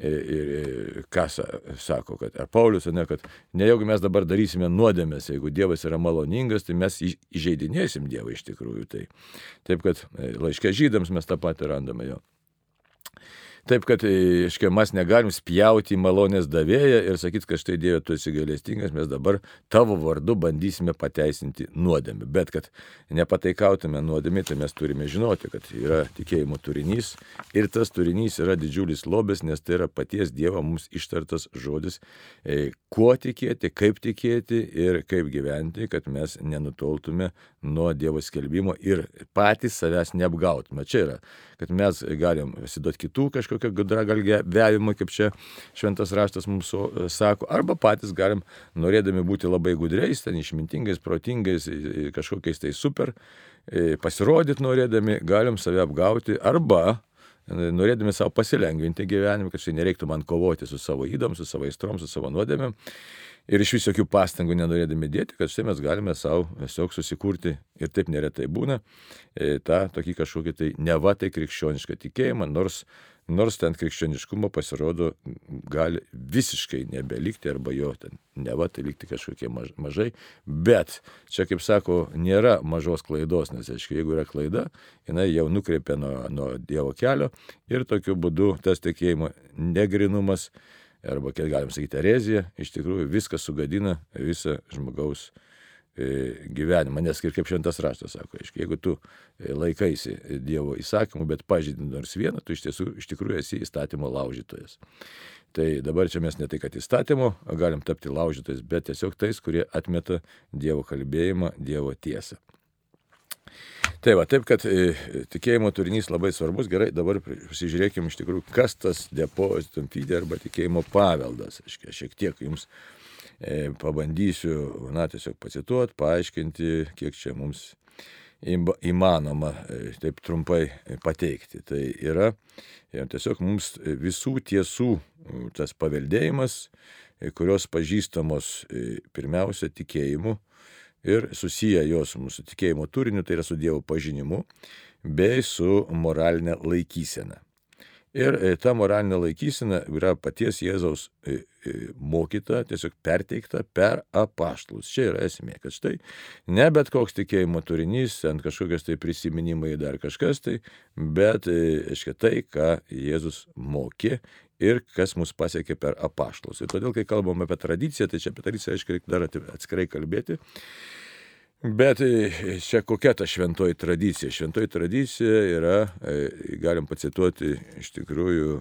ir, 0.02 0.52
ir 0.58 1.06
ką 1.14 1.28
sako, 1.30 2.18
kad 2.22 2.38
ar 2.40 2.50
Paulius, 2.52 2.88
ne, 2.92 3.06
kad 3.10 3.24
nejaugi 3.54 3.88
mes 3.88 4.02
dabar 4.04 4.26
darysime 4.26 4.70
nuodėmės, 4.72 5.30
jeigu 5.34 5.54
Dievas 5.54 5.86
yra 5.88 6.00
maloningas, 6.02 6.66
tai 6.68 6.78
mes 6.78 7.00
įžeidinėsim 7.04 8.08
Dievą 8.12 8.34
iš 8.34 8.46
tikrųjų. 8.50 8.88
Tai, 8.90 9.06
taip 9.70 9.86
kad 9.86 10.06
e, 10.18 10.34
laiškė 10.42 10.74
žydams 10.74 11.14
mes 11.14 11.30
tą 11.30 11.38
patį 11.42 11.74
randame 11.74 12.10
jo. 12.10 12.22
Taip, 13.64 13.86
kad, 13.88 14.02
aiškiai, 14.04 14.68
mes 14.76 14.90
negalim 14.92 15.30
spjauti 15.32 15.96
į 15.96 15.98
malonės 16.04 16.50
davėją 16.52 16.98
ir 17.08 17.20
sakyti, 17.22 17.48
kad 17.48 17.62
štai 17.62 17.78
Dieve, 17.80 18.02
tu 18.04 18.18
esi 18.18 18.34
gailestingas, 18.36 18.92
mes 18.92 19.08
dabar 19.08 19.38
tavo 19.72 19.96
vardu 20.02 20.36
bandysime 20.36 20.92
pateisinti 20.92 21.70
nuodėmę. 21.72 22.28
Bet 22.28 22.52
kad 22.52 22.68
nepataikautume 23.16 24.02
nuodėmė, 24.04 24.44
tai 24.50 24.58
mes 24.60 24.76
turime 24.76 25.08
žinoti, 25.08 25.48
kad 25.54 25.70
yra 25.80 26.02
tikėjimo 26.18 26.60
turinys 26.60 27.14
ir 27.56 27.70
tas 27.72 27.94
turinys 27.96 28.42
yra 28.44 28.58
didžiulis 28.60 29.06
lobis, 29.08 29.46
nes 29.48 29.64
tai 29.64 29.78
yra 29.78 29.88
paties 29.88 30.36
Dievo 30.36 30.60
mums 30.60 30.90
ištartas 30.92 31.48
žodis, 31.56 32.02
e, 32.44 32.74
kuo 32.92 33.14
tikėti, 33.16 33.72
kaip 33.72 34.04
tikėti 34.04 34.60
ir 34.60 35.06
kaip 35.08 35.32
gyventi, 35.32 35.88
kad 35.88 36.12
mes 36.12 36.36
nenutoltume 36.44 37.32
nuo 37.64 37.94
Dievo 37.96 38.20
skelbimo 38.20 38.76
ir 38.84 39.08
patys 39.32 39.80
savęs 39.80 40.12
neapgautume. 40.20 40.84
Čia 40.84 41.06
yra, 41.08 41.18
kad 41.64 41.72
mes 41.72 42.04
galim 42.20 42.52
pasiduoti 42.60 43.06
kitų 43.06 43.30
kažkokių 43.38 43.53
kažkokio 43.54 43.74
gudragalgėvimo, 43.78 44.94
kaip 44.98 45.12
čia 45.14 45.30
šventas 45.78 46.14
raštas 46.16 46.48
mums 46.50 46.74
sako, 47.14 47.48
arba 47.50 47.76
patys 47.76 48.14
galim, 48.14 48.44
norėdami 48.76 49.24
būti 49.24 49.50
labai 49.50 49.76
gudriais, 49.78 50.24
ten 50.26 50.36
išmintingais, 50.40 51.00
protingais, 51.00 51.70
kažkokiais 52.14 52.60
tai 52.60 52.74
super, 52.74 53.14
pasirodyti 54.02 54.64
norėdami, 54.64 55.22
galim 55.24 55.58
save 55.58 55.82
apgauti, 55.84 56.38
arba 56.42 57.02
norėdami 57.48 58.14
savo 58.16 58.32
pasilengvinti 58.32 59.06
gyvenimą, 59.08 59.52
kad 59.52 59.60
štai 59.60 59.76
nereiktų 59.76 60.08
man 60.08 60.24
kovoti 60.24 60.68
su 60.68 60.80
savo 60.80 61.04
įdom, 61.06 61.36
su 61.36 61.46
savo 61.46 61.68
aistrom, 61.68 62.00
su 62.00 62.08
savo 62.08 62.32
nuodėmėm. 62.32 62.74
Ir 63.52 63.60
iš 63.60 63.74
vis 63.76 63.86
jokių 63.90 64.06
pastangų 64.08 64.56
nenorėdami 64.56 65.10
dėti, 65.12 65.36
kad 65.36 65.52
štai 65.52 65.66
mes 65.68 65.82
galime 65.84 66.14
savo 66.16 66.46
tiesiog 66.62 66.94
susikurti, 66.96 67.58
ir 67.76 67.92
taip 67.92 68.08
neretai 68.08 68.48
būna, 68.48 68.78
tą 69.68 69.82
tokį 69.92 70.16
kažkokį 70.22 70.54
tai 70.56 70.70
neva 70.80 71.12
tai 71.20 71.28
krikščionišką 71.36 71.98
tikėjimą, 72.06 72.48
nors 72.48 72.86
nors 73.28 73.58
ten 73.58 73.76
krikščioniškumo 73.78 74.50
pasirodo 74.54 75.12
gali 75.72 76.02
visiškai 76.12 76.84
nebelikti 76.92 77.52
arba 77.52 77.74
jo 77.76 77.94
ten 78.00 78.18
neva 78.36 78.68
tai 78.68 78.84
likti 78.88 79.08
kažkokie 79.08 79.50
maž, 79.54 79.72
mažai, 79.78 80.12
bet 80.46 81.00
čia 81.32 81.46
kaip 81.50 81.62
sako, 81.62 82.08
nėra 82.18 82.58
mažos 82.66 83.06
klaidos, 83.06 83.54
nes 83.54 83.70
aiškiai, 83.70 84.02
jeigu 84.02 84.16
yra 84.18 84.26
klaida, 84.28 84.68
jinai 85.08 85.30
jau 85.30 85.48
nukreipia 85.52 85.98
nuo, 86.00 86.16
nuo 86.34 86.50
Dievo 86.58 86.94
kelio 86.98 87.30
ir 87.72 87.86
tokiu 87.86 88.18
būdu 88.20 88.56
tas 88.64 88.82
tikėjimo 88.84 89.32
negrinumas 89.56 90.50
arba, 91.04 91.34
kiek 91.36 91.52
galim 91.52 91.72
sakyti, 91.74 92.00
erezija, 92.00 92.46
iš 92.58 92.74
tikrųjų 92.76 93.10
viskas 93.12 93.46
sugadina 93.46 94.00
visą 94.16 94.60
žmogaus 94.74 95.30
E, 95.32 95.53
gyvenimą, 95.94 97.04
nes 97.06 97.20
kaip 97.22 97.46
šventas 97.46 97.78
raštas 97.84 98.16
sako, 98.18 98.40
aiškiai, 98.42 98.64
jeigu 98.64 98.78
tu 98.82 98.96
e, 98.98 99.54
laikaisi 99.54 100.16
Dievo 100.42 100.74
įsakymų, 100.82 101.28
bet 101.30 101.44
pažydin 101.46 101.92
nors 101.94 102.16
vieną, 102.18 102.42
tu 102.42 102.56
iš 102.56 102.64
tiesų 102.66 102.88
iš 102.98 103.10
tikrųjų 103.12 103.38
esi 103.38 103.60
įstatymo 103.62 104.10
laužytojas. 104.10 104.80
Tai 105.54 105.68
dabar 105.86 106.10
čia 106.10 106.24
mes 106.24 106.40
ne 106.40 106.48
tai, 106.50 106.58
kad 106.64 106.74
įstatymo 106.74 107.36
galim 107.60 107.84
tapti 107.86 108.10
laužytojais, 108.10 108.64
bet 108.66 108.88
tiesiog 108.90 109.14
tais, 109.22 109.38
kurie 109.38 109.68
atmeta 109.70 110.24
Dievo 110.50 110.82
kalbėjimą, 110.88 111.54
Dievo 111.62 111.94
tiesą. 111.94 112.40
Tai 114.02 114.18
va, 114.18 114.26
taip, 114.26 114.48
kad 114.50 114.66
e, 114.66 114.96
tikėjimo 115.30 115.70
turinys 115.78 116.10
labai 116.10 116.34
svarbus, 116.34 116.72
gerai, 116.74 116.90
dabar 116.90 117.22
pasižiūrėkime 117.22 118.10
iš 118.10 118.18
tikrųjų, 118.24 118.48
kas 118.50 118.74
tas 118.82 119.06
depozitum 119.14 119.86
fide 119.94 120.18
arba 120.18 120.42
tikėjimo 120.42 120.82
paveldas. 120.90 121.62
Aš 121.70 121.78
šiek 121.94 122.18
tiek 122.18 122.42
jums 122.42 122.66
E, 122.66 123.03
pabandysiu, 123.82 124.90
na, 124.96 125.08
tiesiog 125.12 125.38
pacituoti, 125.42 125.96
paaiškinti, 126.00 126.70
kiek 127.00 127.18
čia 127.18 127.34
mums 127.38 127.74
įmanoma 128.44 129.54
e, 129.72 129.94
taip 130.04 130.20
trumpai 130.24 130.66
pateikti. 131.04 131.64
Tai 131.66 131.82
yra 132.04 132.32
e, 132.92 133.06
tiesiog 133.10 133.42
mums 133.44 133.74
visų 133.82 134.38
tiesų 134.44 134.92
tas 135.56 135.76
paveldėjimas, 135.80 136.68
kurios 137.38 137.70
pažįstamos 137.72 138.66
pirmiausia 139.16 139.70
tikėjimu 139.72 140.36
ir 141.08 141.30
susiję 141.36 141.84
jos 141.88 142.16
mūsų 142.20 142.46
tikėjimo 142.52 142.88
turiniu, 142.92 143.24
tai 143.24 143.38
yra 143.38 143.46
su 143.46 143.58
Dievo 143.60 143.82
pažinimu, 143.86 144.44
bei 145.04 145.44
su 145.44 145.84
moralinė 145.92 146.58
laikysena. 146.64 147.42
Ir 148.14 148.38
e, 148.38 148.54
ta 148.62 148.76
moralinė 148.78 149.20
laikysena 149.20 149.84
yra 149.90 150.14
paties 150.16 150.62
Jėzaus 150.64 151.10
e, 151.26 151.40
e, 151.40 151.53
mokyta, 152.00 152.64
tiesiog 152.70 152.96
perteikta 153.06 153.64
per 153.76 154.04
apaštlus. 154.16 154.90
Čia 154.94 155.10
yra 155.12 155.26
esmė, 155.28 155.58
kad 155.64 155.76
štai 155.76 155.96
ne 156.54 156.70
bet 156.74 156.92
koks 156.94 157.18
tikėjimo 157.20 157.64
turinys, 157.66 158.20
ant 158.30 158.44
kažkokios 158.46 158.88
tai 158.88 158.98
prisiminimai 159.02 159.76
dar 159.82 160.00
kažkas 160.02 160.44
tai, 160.44 160.58
bet, 160.96 161.50
aiškiai, 161.50 162.18
tai, 162.20 162.36
ką 162.48 162.76
Jėzus 162.94 163.46
mokė 163.56 164.20
ir 164.64 164.84
kas 164.96 165.16
mus 165.20 165.34
pasiekė 165.36 165.78
per 165.80 165.98
apaštlus. 166.04 166.62
Ir 166.64 166.72
todėl, 166.72 166.94
kai 166.96 167.06
kalbam 167.10 167.44
apie 167.46 167.58
tradiciją, 167.60 168.10
tai 168.12 168.22
čia 168.24 168.34
apie 168.34 168.46
tradiciją, 168.46 168.78
aiškiai, 168.78 169.00
reikia 169.00 169.16
dar 169.16 169.28
atskirai 169.56 169.88
kalbėti. 169.92 170.40
Bet 171.64 172.02
e, 172.02 172.60
čia 172.60 172.82
kokia 172.84 173.14
ta 173.16 173.26
šventoji 173.28 173.74
tradicija? 173.80 174.32
Šventoji 174.32 174.68
tradicija 174.68 175.44
yra, 175.48 175.78
e, 176.04 176.28
galim 176.60 176.84
pacituoti 176.88 177.54
iš 177.80 177.94
tikrųjų 177.96 178.58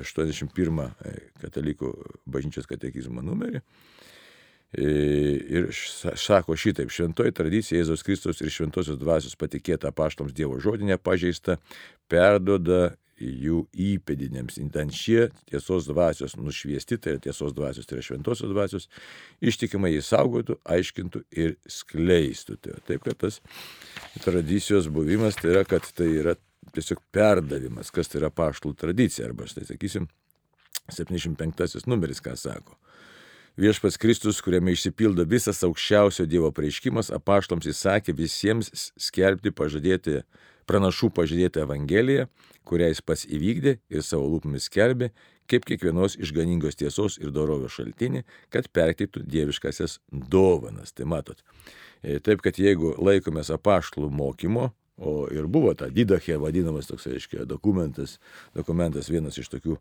81 0.00 0.80
e, 0.80 1.12
katalikų 1.42 1.90
bažnyčios 2.24 2.68
katekizmo 2.70 3.20
numerį. 3.20 3.60
Ir 4.76 5.68
sako 5.72 6.56
šitaip, 6.58 6.90
šventoji 6.92 7.32
tradicija 7.36 7.78
Jėzaus 7.78 8.02
Kristus 8.04 8.40
ir 8.42 8.50
šventosios 8.52 8.98
dvasios 8.98 9.36
patikėta 9.38 9.92
paštoms 9.94 10.34
Dievo 10.36 10.58
žodinė 10.60 10.98
pažeista, 10.98 11.56
perdoda 12.10 12.96
jų 13.20 13.62
įpėdinėms. 13.72 14.58
Ten 14.74 14.90
šie 14.94 15.28
tiesos 15.48 15.88
dvasios 15.88 16.36
nušviesti, 16.38 16.98
tai 17.00 17.16
yra 17.16 17.22
tiesos 17.28 17.54
dvasios, 17.56 17.88
tai 17.88 17.98
yra 17.98 18.06
šventosios 18.06 18.52
dvasios, 18.52 18.88
ištikimai 19.40 19.94
jį 19.94 20.02
saugotų, 20.06 20.58
aiškintų 20.76 21.22
ir 21.36 21.56
skleistų. 21.70 22.58
Tai 22.62 22.76
taip, 22.88 23.06
kad 23.06 23.20
tas 23.24 23.40
tradicijos 24.24 24.90
buvimas 24.92 25.38
tai 25.40 25.54
yra, 25.54 25.64
kad 25.68 25.88
tai 25.96 26.10
yra 26.20 26.36
tiesiog 26.76 27.00
perdavimas, 27.14 27.92
kas 27.94 28.10
tai 28.10 28.20
yra 28.22 28.32
paštlų 28.34 28.74
tradicija, 28.78 29.30
arba 29.30 29.48
štai 29.48 29.66
sakysim, 29.70 30.10
75 30.92 31.86
numeris, 31.88 32.20
ką 32.22 32.36
sako. 32.38 32.76
Viešpats 33.56 33.96
Kristus, 33.96 34.42
kuriame 34.44 34.74
išsipildo 34.76 35.24
visas 35.24 35.62
aukščiausio 35.64 36.26
Dievo 36.28 36.50
pareiškimas, 36.52 37.08
apaštoms 37.16 37.64
įsakė 37.70 38.12
visiems 38.12 38.68
skelbti 39.00 39.48
pažadėti, 39.56 40.18
pranašų 40.66 41.10
pažadėtą 41.16 41.64
Evangeliją, 41.66 42.26
kurią 42.66 42.90
jis 42.90 43.02
pats 43.06 43.24
įvykdė 43.26 43.76
ir 43.92 44.04
savo 44.04 44.28
lūpomis 44.32 44.68
skelbė, 44.70 45.10
kaip 45.50 45.66
kiekvienos 45.68 46.16
išganingos 46.18 46.78
tiesos 46.78 47.20
ir 47.22 47.30
dorovio 47.34 47.70
šaltinį, 47.70 48.24
kad 48.50 48.68
perteiktų 48.74 49.22
dieviškasias 49.30 50.00
dovanas. 50.10 50.92
Tai 50.96 51.06
matot. 51.10 51.42
E, 52.02 52.18
taip, 52.18 52.42
kad 52.44 52.58
jeigu 52.58 52.96
laikomės 52.98 53.52
apaštlų 53.54 54.10
mokymo, 54.10 54.72
O 54.96 55.26
ir 55.28 55.44
buvo 55.52 55.74
ta 55.76 55.90
didachė 55.92 56.38
vadinamas 56.40 56.86
toks, 56.88 57.04
reiškia, 57.10 57.42
dokumentas, 57.44 58.14
dokumentas 58.56 59.10
vienas 59.12 59.36
iš 59.36 59.50
tokių, 59.52 59.74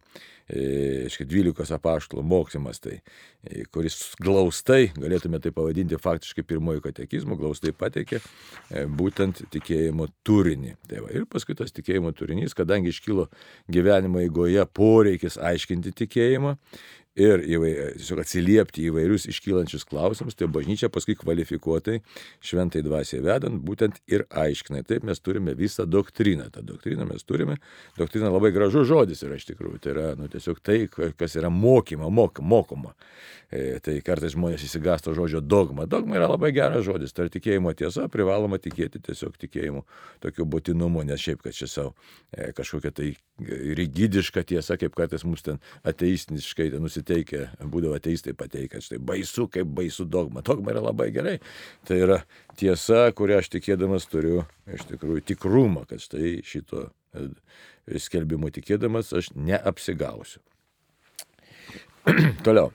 e, 0.49 0.63
reiškia, 1.05 1.27
dvylikos 1.31 1.71
apaštalų 1.71 2.23
mokymas, 2.27 2.81
tai, 2.83 2.97
e, 3.47 3.63
kuris 3.71 3.95
glaustai, 4.19 4.89
galėtume 4.99 5.39
tai 5.39 5.53
pavadinti 5.55 5.95
faktiškai 5.95 6.43
pirmojo 6.43 6.83
katekizmo, 6.83 7.39
glaustai 7.39 7.71
pateikė 7.71 8.19
e, 8.19 8.83
būtent 8.91 9.45
tikėjimo 9.55 10.09
turinį. 10.27 10.75
Tai 10.91 11.05
va, 11.05 11.13
ir 11.15 11.29
paskui 11.31 11.55
tas 11.55 11.71
tikėjimo 11.71 12.11
turinys, 12.11 12.57
kadangi 12.57 12.91
iškilo 12.91 13.29
gyvenimo 13.71 14.19
eigoje 14.19 14.67
poreikis 14.75 15.39
aiškinti 15.39 15.95
tikėjimą 15.95 16.57
ir 17.15 17.43
įvai, 17.47 17.71
tiesiog 17.95 18.19
atsiliepti 18.21 18.83
įvairius 18.89 19.25
iškylančius 19.31 19.85
klausimus, 19.87 20.35
tai 20.35 20.49
bažnyčia 20.51 20.89
paskui 20.91 21.15
kvalifikuotai 21.17 22.01
šventai 22.43 22.83
dvasiai 22.85 23.23
vedant 23.23 23.61
būtent 23.63 24.01
ir 24.11 24.25
aiškinai. 24.29 24.83
Taip 24.87 25.05
mes 25.07 25.21
turime 25.23 25.55
visą 25.55 25.87
doktriną. 25.87 26.49
Ta 26.51 26.63
doktrina 26.65 27.07
mes 27.07 27.23
turime. 27.23 27.57
Doktrina 27.97 28.31
labai 28.33 28.51
gražus 28.55 28.87
žodis 28.89 29.23
yra 29.23 29.39
iš 29.39 29.47
tikrųjų. 29.51 29.79
Tai 29.83 29.93
yra 29.95 30.07
nu, 30.19 30.27
tiesiog 30.31 30.59
tai, 30.59 30.81
kas 30.91 31.37
yra 31.39 31.51
mokyma, 31.53 32.11
mok, 32.11 32.43
mokoma. 32.43 32.91
E, 33.47 33.79
tai 33.79 33.97
kartais 34.03 34.35
žmonės 34.35 34.65
įsigasto 34.67 35.15
žodžio 35.15 35.39
dogma. 35.39 35.87
Dogma 35.87 36.19
yra 36.19 36.27
labai 36.33 36.51
geras 36.55 36.83
žodis. 36.87 37.15
Tai 37.15 37.27
yra 37.27 37.35
tikėjimo 37.37 37.71
tiesa, 37.79 38.09
privaloma 38.11 38.59
tikėti 38.59 38.99
tiesiog 39.07 39.39
tikėjimu 39.39 39.85
tokiu 40.23 40.47
būtinumu, 40.49 41.05
nes 41.07 41.21
šiaip, 41.21 41.45
kad 41.45 41.55
čia 41.55 41.71
savo 41.71 41.95
e, 42.35 42.51
kažkokia 42.55 42.91
tai 42.95 43.13
rigidiška 43.79 44.43
tiesa, 44.47 44.77
kaip 44.79 44.95
kartais 44.95 45.23
mums 45.27 45.43
ten 45.45 45.59
ateistiškai 45.87 46.69
ten 46.73 46.83
nusiteikia 46.83 47.04
nusiteikę, 47.05 47.49
būdavo 47.61 47.95
ateistai 47.95 48.33
pateikę, 48.33 48.81
štai 48.81 48.99
baisu, 48.99 49.47
kaip 49.47 49.67
baisu 49.67 50.05
dogma. 50.05 50.41
Dogma 50.41 50.71
yra 50.71 50.81
labai 50.81 51.11
gerai. 51.11 51.39
Tai 51.85 51.97
yra 51.97 52.25
tiesa, 52.57 53.11
kurią 53.13 53.39
aš 53.39 53.49
tikėdamas 53.49 54.07
turiu 54.07 54.45
iš 54.67 54.85
tikrųjų 54.89 55.23
tikrumą, 55.25 55.85
kad 55.87 55.99
štai 56.01 56.41
šito 56.43 56.89
e, 57.13 57.29
skelbimo 57.99 58.49
tikėdamas 58.49 59.13
aš 59.13 59.31
neapsigausiu. 59.35 60.41
Toliau. 62.45 62.71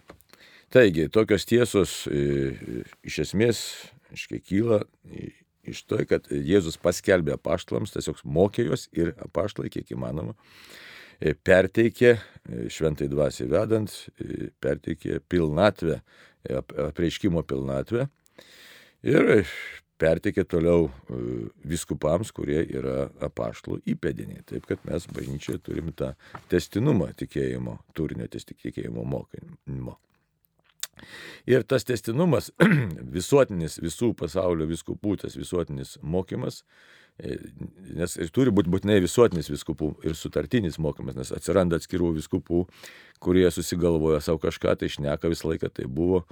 Taigi, 0.71 1.09
tokios 1.11 1.45
tiesos 1.47 2.07
e, 2.07 2.55
iš 3.03 3.25
esmės, 3.27 3.61
aiškiai, 4.13 4.41
kyla 4.41 4.85
iš 5.67 5.83
to, 5.85 5.99
kad 6.09 6.31
Jėzus 6.31 6.79
paskelbė 6.81 7.35
apaštalams, 7.35 7.93
tiesiog 7.93 8.23
mokė 8.25 8.69
juos 8.69 8.87
ir 8.97 9.13
apaštalai, 9.21 9.71
kiek 9.71 9.91
įmanoma, 9.93 10.37
perteikė, 11.21 12.15
e, 12.17 12.69
šventai 12.73 13.09
dvasiai 13.13 13.51
vedant, 13.51 13.93
e, 14.17 14.51
perteikė 14.61 15.21
pilnatvę, 15.29 16.01
apreiškimo 16.89 17.43
pilnatvę 17.45 18.07
ir 19.05 19.45
perteikė 20.01 20.47
toliau 20.49 20.87
viskupams, 21.69 22.31
kurie 22.33 22.63
yra 22.65 23.11
apaštlų 23.21 23.83
įpėdiniai. 23.93 24.41
Taip 24.49 24.65
kad 24.71 24.81
mes 24.89 25.05
bažnyčioje 25.13 25.61
turim 25.67 25.93
tą 25.93 26.15
testinumą 26.49 27.11
tikėjimo, 27.21 27.77
turinio 27.93 28.25
tikėjimo 28.33 29.05
mokymo. 29.05 29.99
Ir 31.49 31.65
tas 31.69 31.87
testinumas, 31.89 32.51
visuotinis 33.17 33.79
visų 33.81 34.13
pasaulio 34.19 34.67
viskupų, 34.71 35.17
tas 35.23 35.37
visuotinis 35.39 35.97
mokymas, 36.03 36.63
nes 37.97 38.17
ir 38.21 38.31
turi 38.35 38.53
būti 38.55 38.73
būtinai 38.73 39.01
visuotinis 39.03 39.51
viskupų 39.53 39.93
ir 40.07 40.17
sutartinis 40.19 40.79
mokymas, 40.83 41.19
nes 41.19 41.33
atsiranda 41.37 41.81
atskirų 41.81 42.15
viskupų, 42.19 42.65
kurie 43.21 43.51
susigalvoja 43.53 44.21
savo 44.25 44.41
kažką, 44.43 44.77
tai 44.81 44.89
išneka 44.91 45.31
visą 45.31 45.51
laiką, 45.53 45.71
tai 45.77 45.89
buvo, 45.91 46.23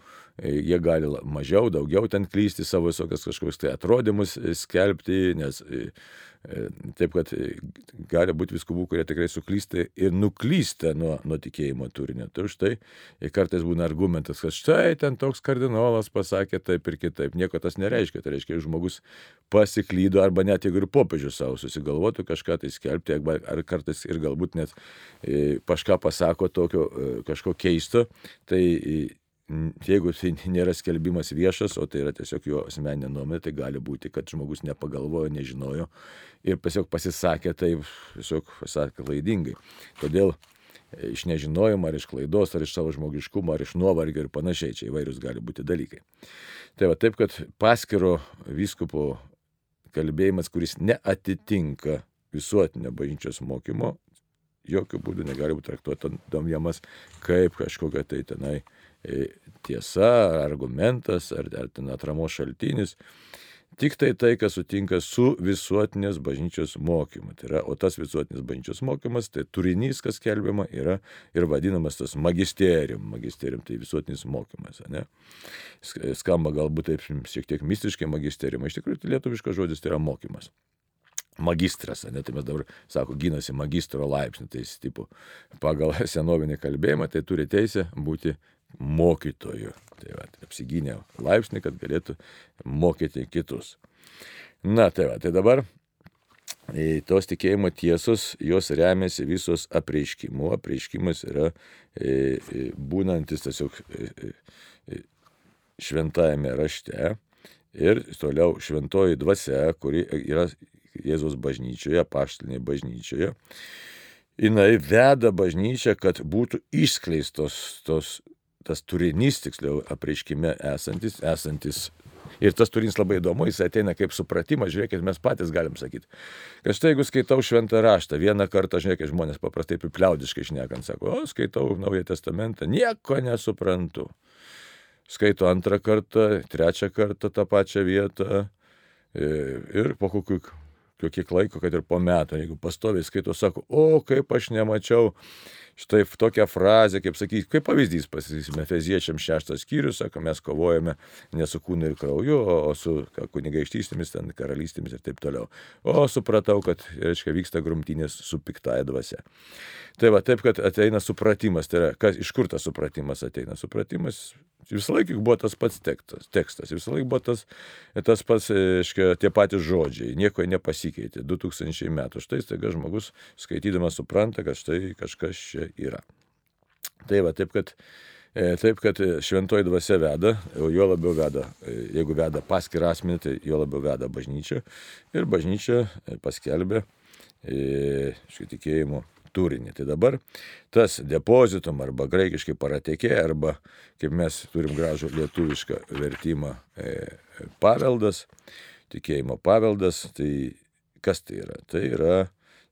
jie 0.42 0.78
gali 0.82 1.10
mažiau, 1.26 1.68
daugiau 1.72 2.08
ten 2.10 2.26
klysti 2.30 2.66
savo 2.66 2.92
visokias 2.92 3.26
kažkokius 3.28 3.60
tai 3.60 3.74
atrodymus 3.74 4.38
skelbti, 4.62 5.36
nes 5.38 5.62
E, 6.46 6.68
taip 6.94 7.16
kad 7.16 7.32
e, 7.34 7.56
gali 8.08 8.32
būti 8.36 8.54
viskubų, 8.54 8.84
kurie 8.92 9.02
tikrai 9.04 9.26
suklysta 9.28 9.82
ir 9.98 10.12
nuklysta 10.14 10.92
nuo, 10.94 11.16
nuo 11.26 11.36
tikėjimo 11.42 11.88
turinio. 11.90 12.28
Tai 12.30 12.44
už 12.46 12.54
tai 12.60 12.70
kartais 13.34 13.64
būna 13.66 13.82
argumentas, 13.88 14.44
kad 14.44 14.54
štai 14.54 14.94
ten 15.00 15.16
toks 15.18 15.42
kardinolas 15.42 16.12
pasakė 16.14 16.60
taip 16.62 16.86
ir 16.92 16.96
kitaip. 17.02 17.34
Nieko 17.34 17.58
tas 17.62 17.74
nereiškia. 17.82 18.22
Tai 18.22 18.36
reiškia, 18.36 18.60
žmogus 18.62 19.00
pasiklydo 19.50 20.22
arba 20.22 20.44
net 20.46 20.68
jeigu 20.68 20.84
ir 20.84 20.86
popiežius 20.94 21.40
savo 21.42 21.58
susigalvotų 21.58 22.22
kažką 22.30 22.60
tai 22.62 22.70
skelbti, 22.70 23.18
ar 23.18 23.64
kartais 23.66 24.04
ir 24.06 24.22
galbūt 24.22 24.54
net 24.60 24.76
e, 25.26 25.58
kažką 25.66 25.98
pasako 26.06 26.52
tokio 26.54 26.77
kažko 27.28 27.54
keisto, 27.58 28.06
tai 28.48 28.62
jeigu 29.88 30.12
tai 30.12 30.34
nėra 30.52 30.74
skelbimas 30.76 31.32
viešas, 31.32 31.78
o 31.80 31.86
tai 31.88 32.02
yra 32.02 32.12
tiesiog 32.16 32.48
jo 32.48 32.62
asmeninė 32.68 33.08
nuomonė, 33.12 33.40
tai 33.44 33.54
gali 33.56 33.80
būti, 33.80 34.10
kad 34.12 34.28
žmogus 34.28 34.62
nepagalvojo, 34.66 35.32
nežinojo 35.32 35.88
ir 36.44 36.60
tiesiog 36.60 36.88
pasisakė 36.92 37.54
taip, 37.56 37.86
tiesiog 38.16 38.52
pasakė 38.60 39.06
klaidingai. 39.06 39.54
Todėl 40.02 40.34
e, 40.34 41.14
iš 41.14 41.24
nežinojimo, 41.30 41.88
ar 41.88 41.96
iš 41.96 42.08
klaidos, 42.10 42.52
ar 42.54 42.66
iš 42.66 42.74
savo 42.76 42.92
žmogiškumo, 42.94 43.54
ar 43.54 43.64
iš 43.64 43.74
nuovargio 43.80 44.26
ir 44.26 44.30
panašiai, 44.32 44.76
čia 44.76 44.90
įvairius 44.90 45.20
gali 45.22 45.40
būti 45.44 45.64
dalykai. 45.66 46.02
Tai 46.78 46.92
va 46.92 46.98
taip, 47.00 47.16
kad 47.18 47.32
paskiro 47.58 48.18
vyskupo 48.46 49.14
kalbėjimas, 49.96 50.52
kuris 50.52 50.76
neatitinka 50.76 52.02
visuotinio 52.36 52.92
bažnyčios 52.92 53.40
mokymo, 53.40 53.96
jokių 54.68 55.00
būdų 55.04 55.28
negali 55.28 55.56
būti 55.56 55.72
traktuojamas 55.72 56.82
kaip 57.24 57.56
kažkokia 57.58 58.04
tai 58.08 58.22
tenai 58.28 58.58
E, 59.04 59.28
tiesa, 59.62 60.42
argumentas 60.42 61.32
ar, 61.32 61.46
ar 61.58 61.68
ten 61.70 61.90
atramos 61.94 62.34
šaltinis. 62.34 62.96
Tik 63.78 63.94
tai 64.00 64.10
tai, 64.18 64.32
kas 64.40 64.56
sutinka 64.56 64.98
su 65.04 65.36
visuotinės 65.44 66.18
bažnyčios 66.24 66.74
mokymu. 66.82 67.34
Tai 67.38 67.50
yra, 67.50 67.60
o 67.62 67.76
tas 67.78 67.98
visuotinės 68.00 68.42
bažnyčios 68.48 68.80
mokymas, 68.82 69.28
tai 69.30 69.44
turinys, 69.54 70.00
kas 70.02 70.18
kelbiama, 70.24 70.66
yra 70.74 70.96
ir 71.36 71.46
vadinamas 71.46 72.00
tas 72.00 72.16
magisterium. 72.18 73.04
Magisterium 73.12 73.62
tai 73.62 73.78
visuotinis 73.78 74.24
mokymas. 74.26 74.80
Ne? 74.90 75.04
Skamba 76.18 76.50
galbūt 76.56 76.90
taip 76.90 77.28
šiek 77.30 77.46
tiek 77.46 77.62
mistiškai 77.62 78.10
magisterium. 78.10 78.66
Iš 78.66 78.80
tikrųjų, 78.80 79.04
tai 79.04 79.14
lietuviškas 79.14 79.60
žodis 79.60 79.84
tai 79.84 79.92
yra 79.92 80.02
mokymas 80.02 80.50
magistras, 81.38 82.04
ne, 82.12 82.22
tai 82.22 82.34
mes 82.36 82.46
dabar, 82.46 82.64
sako, 82.90 83.16
gynasi 83.18 83.54
magistro 83.56 84.06
laipsnį, 84.10 84.48
tai 84.52 84.64
jis 84.64 84.76
tipo 84.82 85.08
pagal 85.62 85.94
senovinį 86.14 86.58
kalbėjimą, 86.62 87.08
tai 87.12 87.24
turi 87.26 87.48
teisę 87.50 87.88
būti 87.96 88.34
mokytoju. 88.78 89.74
Tai 89.98 90.14
va, 90.14 90.28
tai 90.30 90.46
apsigynė 90.46 90.98
laipsnį, 91.22 91.62
kad 91.64 91.78
galėtų 91.80 92.14
mokyti 92.64 93.26
kitus. 93.30 93.76
Na, 94.62 94.90
tai 94.94 95.08
va, 95.10 95.18
tai 95.22 95.32
dabar 95.34 95.64
e, 96.74 97.00
tos 97.06 97.30
tikėjimo 97.30 97.70
tiesos, 97.74 98.32
jos 98.42 98.70
remiasi 98.78 99.26
visos 99.26 99.66
apreiškimu. 99.74 100.52
Apreiškimas 100.58 101.24
yra 101.30 101.50
e, 101.50 102.38
e, 102.38 102.68
būnantis 102.74 103.46
tiesiog 103.46 103.80
šventajame 105.78 106.52
rašte 106.58 107.14
ir 107.78 108.02
toliau 108.18 108.56
šventoji 108.62 109.18
dvasia, 109.18 109.72
kuri 109.78 110.02
yra 110.26 110.48
Jėzaus 111.08 111.36
bažnyčioje, 111.40 112.04
paštalinėje 112.08 112.64
bažnyčioje. 112.70 113.34
Jis 114.38 114.84
veda 114.86 115.32
bažnyčią, 115.34 115.96
kad 115.98 116.20
būtų 116.22 116.60
išskleistos 116.70 117.82
tos 117.86 118.18
tas 118.68 118.84
turinys, 118.84 119.40
tiksliau, 119.44 119.80
apreiškime 119.92 120.56
esantis, 120.74 121.22
esantis. 121.24 121.88
Ir 122.44 122.52
tas 122.54 122.70
turinys 122.70 122.98
labai 123.00 123.18
įdomu, 123.18 123.46
jis 123.48 123.62
ateina 123.64 123.94
kaip 123.96 124.12
supratimas, 124.14 124.70
žiūrėkit, 124.74 125.00
mes 125.02 125.18
patys 125.22 125.50
galim 125.54 125.78
sakyti. 125.80 126.04
Kad 126.66 126.76
štai 126.76 126.92
jeigu 126.92 127.06
skaitau 127.08 127.40
šventą 127.42 127.80
raštą, 127.82 128.18
vieną 128.20 128.46
kartą, 128.52 128.82
žiūrėkit, 128.84 129.08
žmonės 129.10 129.40
paprastai 129.42 129.80
pipliaudiškai 129.80 130.44
šnekant, 130.50 130.86
sako, 130.86 131.16
o 131.16 131.30
skaitau 131.30 131.72
Naują 131.80 132.04
Testamentą, 132.12 132.68
nieko 132.70 133.18
nesuprantu. 133.24 134.06
Skaito 135.08 135.48
antrą 135.48 135.80
kartą, 135.80 136.28
trečią 136.52 136.92
kartą 136.92 137.32
tą 137.32 137.48
pačią 137.48 137.86
vietą 137.88 138.44
e, 138.44 139.28
ir 139.72 139.94
po 139.98 140.12
kokių 140.12 140.42
kiek 141.06 141.30
laiko, 141.30 141.60
kad 141.62 141.74
ir 141.74 141.84
po 141.86 142.00
metų, 142.02 142.40
jeigu 142.40 142.58
pastoviai 142.60 143.06
skaito, 143.06 143.34
sako, 143.36 143.62
o 143.68 144.00
kaip 144.06 144.32
aš 144.34 144.50
nemačiau 144.54 145.12
štai 145.78 146.02
tokią 146.18 146.48
frazę, 146.50 146.98
kaip 147.04 147.14
sakyti, 147.14 147.46
kaip 147.52 147.66
pavyzdys 147.68 148.08
pasisysime, 148.10 148.64
Efeziečiam 148.64 149.20
šeštas 149.22 149.62
skyrius, 149.62 150.00
sako, 150.02 150.24
mes 150.26 150.42
kovojame 150.42 150.96
ne 151.38 151.46
su 151.46 151.60
kūnu 151.62 151.92
ir 151.92 151.94
krauju, 152.00 152.40
o, 152.40 152.56
o 152.66 152.74
su 152.74 152.96
kunigaikštystėmis, 153.14 154.10
ten 154.16 154.34
karalystėmis 154.34 154.96
ir 154.98 155.04
taip 155.06 155.22
toliau. 155.22 155.46
O 155.86 156.08
supratau, 156.10 156.58
kad, 156.66 156.82
reiškia, 156.98 157.36
vyksta 157.36 157.62
grumtynės 157.62 158.18
su 158.26 158.40
piktaja 158.42 158.88
dvasia. 158.88 159.22
Tai 160.02 160.10
va, 160.16 160.24
taip, 160.26 160.42
kad 160.42 160.58
ateina 160.66 160.98
supratimas, 161.02 161.70
tai 161.70 161.84
yra, 161.84 161.94
kas, 161.94 162.18
iš 162.18 162.34
kur 162.34 162.50
tas 162.50 162.66
supratimas 162.66 163.22
ateina? 163.26 163.54
Supratimas 163.58 164.32
visą 164.72 164.96
laiką 164.96 165.16
buvo 165.20 165.36
tas 165.40 165.54
pats 165.58 165.80
tekstas, 165.84 166.28
tekstas 166.34 166.72
visą 166.74 166.94
laiką 166.94 167.08
buvo 167.08 167.22
tas, 167.30 167.44
tas 168.04 168.24
pats, 168.26 168.50
reiškia, 168.54 169.14
tie 169.20 169.30
patys 169.34 169.64
žodžiai, 169.66 170.16
nieko 170.18 170.44
nepasikeitė, 170.48 171.24
2000 171.24 171.94
metų. 171.94 172.22
Štai 172.24 172.42
staiga 172.44 172.72
žmogus 172.74 173.12
skaitydamas 173.40 173.98
supranta, 173.98 174.44
kad 174.46 174.58
štai 174.58 174.94
kažkas 174.98 175.40
čia 175.52 175.70
yra. 175.80 176.02
Tai 177.08 177.22
va, 177.24 177.32
taip 177.36 177.54
kad, 177.54 177.72
e, 178.34 178.52
taip, 178.60 178.82
kad 178.84 179.00
šventoji 179.24 179.66
dvasia 179.68 179.98
veda, 180.02 180.34
jo 180.58 180.88
labiau 180.90 181.14
veda, 181.16 181.48
e, 181.62 181.76
jeigu 181.98 182.16
veda 182.18 182.42
paskirą 182.44 182.92
asmenį, 182.92 183.18
tai 183.24 183.34
jo 183.46 183.62
labiau 183.62 183.84
veda 183.84 184.10
bažnyčia 184.12 184.62
ir 185.16 185.28
bažnyčia 185.30 185.84
e, 185.86 186.18
paskelbė 186.22 186.84
tikėjimo 188.50 189.04
turinį. 189.34 189.74
Tai 189.76 189.86
dabar 189.88 190.18
tas 190.74 190.98
depozitum 191.04 191.82
arba 191.84 192.08
graikiškai 192.10 192.56
paratekė, 192.58 193.12
arba 193.20 193.56
kaip 194.00 194.14
mes 194.14 194.40
turim 194.52 194.74
gražų 194.78 195.12
lietuvišką 195.16 195.82
vertimą 195.98 196.54
paveldas, 197.62 198.26
tikėjimo 198.94 199.38
paveldas, 199.42 200.06
tai 200.16 200.54
kas 201.04 201.22
tai 201.22 201.42
yra? 201.44 201.62
Tai 201.68 201.84
yra 201.86 202.18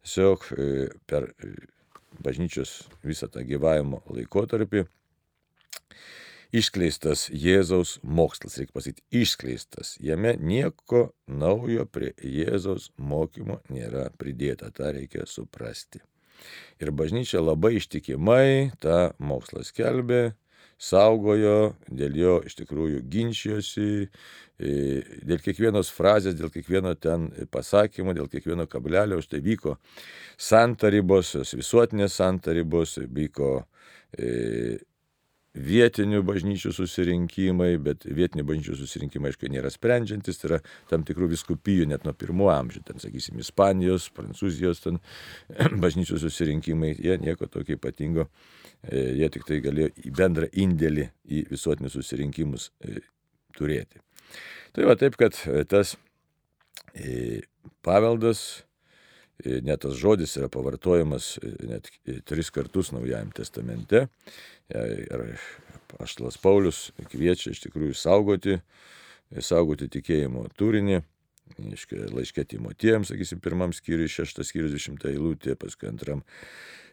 tiesiog 0.07 0.51
per 1.11 1.33
bažnyčios 2.23 2.85
visą 3.05 3.29
tą 3.33 3.43
gyvavimo 3.47 4.03
laikotarpį 4.09 4.87
išskleistas 6.55 7.27
Jėzaus 7.33 7.97
mokslas, 8.03 8.57
reikia 8.61 8.75
pasakyti, 8.77 9.05
išskleistas. 9.23 9.97
Jame 10.03 10.37
nieko 10.41 11.11
naujo 11.27 11.87
prie 11.91 12.13
Jėzaus 12.23 12.91
mokymo 12.97 13.61
nėra 13.73 14.09
pridėta, 14.19 14.71
tą 14.71 14.93
reikia 14.97 15.27
suprasti. 15.31 16.03
Ir 16.83 16.93
bažnyčia 16.93 17.41
labai 17.41 17.77
ištikimai 17.79 18.73
tą 18.83 19.13
mokslą 19.19 19.65
skelbė, 19.65 20.35
saugojo, 20.77 21.75
dėl 21.89 22.17
jo 22.21 22.35
iš 22.45 22.59
tikrųjų 22.59 23.01
ginčijosi, 23.13 24.09
e, 24.61 24.73
dėl 25.25 25.41
kiekvienos 25.41 25.89
frazės, 25.93 26.37
dėl 26.37 26.53
kiekvieno 26.53 26.93
ten 27.01 27.31
pasakymo, 27.53 28.13
dėl 28.17 28.29
kiekvieno 28.29 28.67
kablelio, 28.69 29.23
štai 29.25 29.41
vyko 29.45 29.79
santarybos, 30.37 31.33
visuotinės 31.57 32.19
santarybos, 32.21 32.99
vyko 33.09 33.55
e, 34.13 34.77
vietinių 35.57 36.21
bažnyčių 36.27 36.73
susirinkimai, 36.77 37.73
bet 37.83 38.05
vietinių 38.05 38.45
bažnyčių 38.49 38.77
susirinkimai, 38.83 39.33
aišku, 39.33 39.49
nėra 39.53 39.73
sprendžiantis, 39.73 40.41
tai 40.41 40.51
yra 40.51 40.61
tam 40.91 41.07
tikrų 41.09 41.31
viskupijų 41.33 41.89
net 41.91 42.05
nuo 42.05 42.13
pirmo 42.17 42.51
amžiaus, 42.53 42.85
ten, 42.87 43.01
sakysim, 43.03 43.41
Ispanijos, 43.43 44.11
Prancūzijos 44.17 44.85
ten 44.85 45.01
bažnyčių 45.85 46.21
susirinkimai, 46.27 46.95
jie 47.01 47.19
nieko 47.23 47.49
tokio 47.51 47.81
ypatingo 47.81 48.29
E, 48.85 49.01
jie 49.19 49.29
tik 49.35 49.47
tai 49.49 49.59
galėjo 49.65 49.91
bendrą 50.15 50.49
indėlį 50.55 51.09
į 51.33 51.43
visuotinius 51.51 51.97
susirinkimus 51.97 52.69
e, 52.87 53.01
turėti. 53.57 53.99
Tai 54.77 54.87
va 54.91 54.95
taip, 55.01 55.17
kad 55.19 55.39
e, 55.49 55.65
tas 55.67 55.97
paveldas, 57.85 58.43
net 59.45 59.83
tas 59.85 59.97
žodis 59.99 60.37
yra 60.41 60.49
pavartojamas 60.53 61.37
net 61.69 61.91
tris 62.29 62.51
kartus 62.55 62.93
Naujajam 62.95 63.33
testamente. 63.37 64.07
Ir 64.73 65.27
Aštlas 66.03 66.39
Paulius 66.43 66.91
kviečia 67.13 67.53
iš 67.53 67.61
tikrųjų 67.67 67.95
saugoti, 67.97 68.59
saugoti 69.41 69.91
tikėjimo 69.93 70.49
turinį. 70.59 71.03
Laiškė 71.57 72.43
Timotėjams, 72.51 73.13
sakysim, 73.13 73.39
pirmam 73.39 73.71
skyriui, 73.71 74.09
šeštas 74.11 74.49
skyrius, 74.51 74.73
dešimtą 74.75 75.13
eilutė, 75.13 75.55
paskui 75.55 75.87
antram 75.93 76.25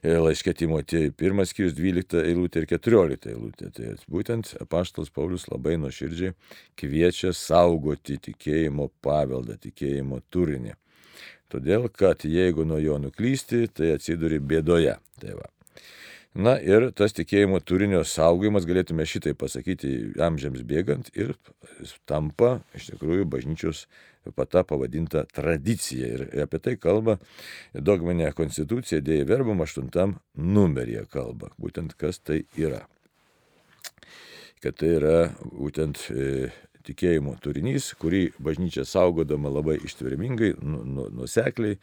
laiškė 0.03 0.53
Timotėjui, 0.59 1.13
pirmas 1.17 1.49
skyrius 1.49 1.73
12 1.77 2.21
eilutė 2.27 2.61
ir 2.61 2.67
14 2.75 3.31
eilutė. 3.31 3.71
Tai 3.73 3.95
būtent 4.13 4.53
apaštalas 4.61 5.09
Paulius 5.15 5.47
labai 5.49 5.79
nuoširdžiai 5.81 6.35
kviečia 6.79 7.33
saugoti 7.33 8.19
tikėjimo 8.29 8.91
paveldą, 9.01 9.57
tikėjimo 9.63 10.21
turinį. 10.29 10.77
Todėl, 11.53 11.85
kad 11.93 12.25
jeigu 12.25 12.65
nuo 12.65 12.79
jo 12.81 12.97
nuklysti, 12.97 13.67
tai 13.69 13.93
atsiduri 13.93 14.39
bėdoje. 14.41 14.95
Tai 15.21 15.35
va. 15.37 15.51
Na 16.33 16.55
ir 16.57 16.87
tas 16.97 17.13
tikėjimo 17.13 17.59
turinio 17.61 17.99
saugojimas, 18.09 18.65
galėtume 18.65 19.05
šitai 19.05 19.35
pasakyti, 19.37 20.15
amžiams 20.17 20.63
bėgant 20.65 21.11
ir 21.13 21.35
tampa 22.09 22.55
iš 22.73 22.89
tikrųjų 22.89 23.27
bažnyčios 23.29 23.83
pata 24.33 24.63
pavadinta 24.65 25.27
tradicija. 25.29 26.09
Ir 26.09 26.25
apie 26.41 26.57
tai 26.57 26.73
kalba 26.81 27.19
dogminė 27.73 28.31
konstitucija, 28.33 29.03
dėja 29.05 29.29
verbum 29.29 29.61
8 29.61 30.17
numeryje 30.33 31.05
kalba. 31.13 31.51
Būtent 31.61 31.93
kas 32.01 32.17
tai 32.17 32.43
yra. 32.57 32.81
Kad 34.63 34.81
tai 34.81 34.95
yra 34.97 35.17
būtent 35.51 36.07
e, 36.09 36.49
tikėjimo 36.87 37.37
turinys, 37.43 37.91
kurį 37.99 38.25
bažnyčia 38.43 38.85
saugodama 38.87 39.51
labai 39.53 39.77
ištvermingai, 39.83 40.53
nu, 40.61 40.83
nu, 40.83 41.07
nusekliai 41.21 41.79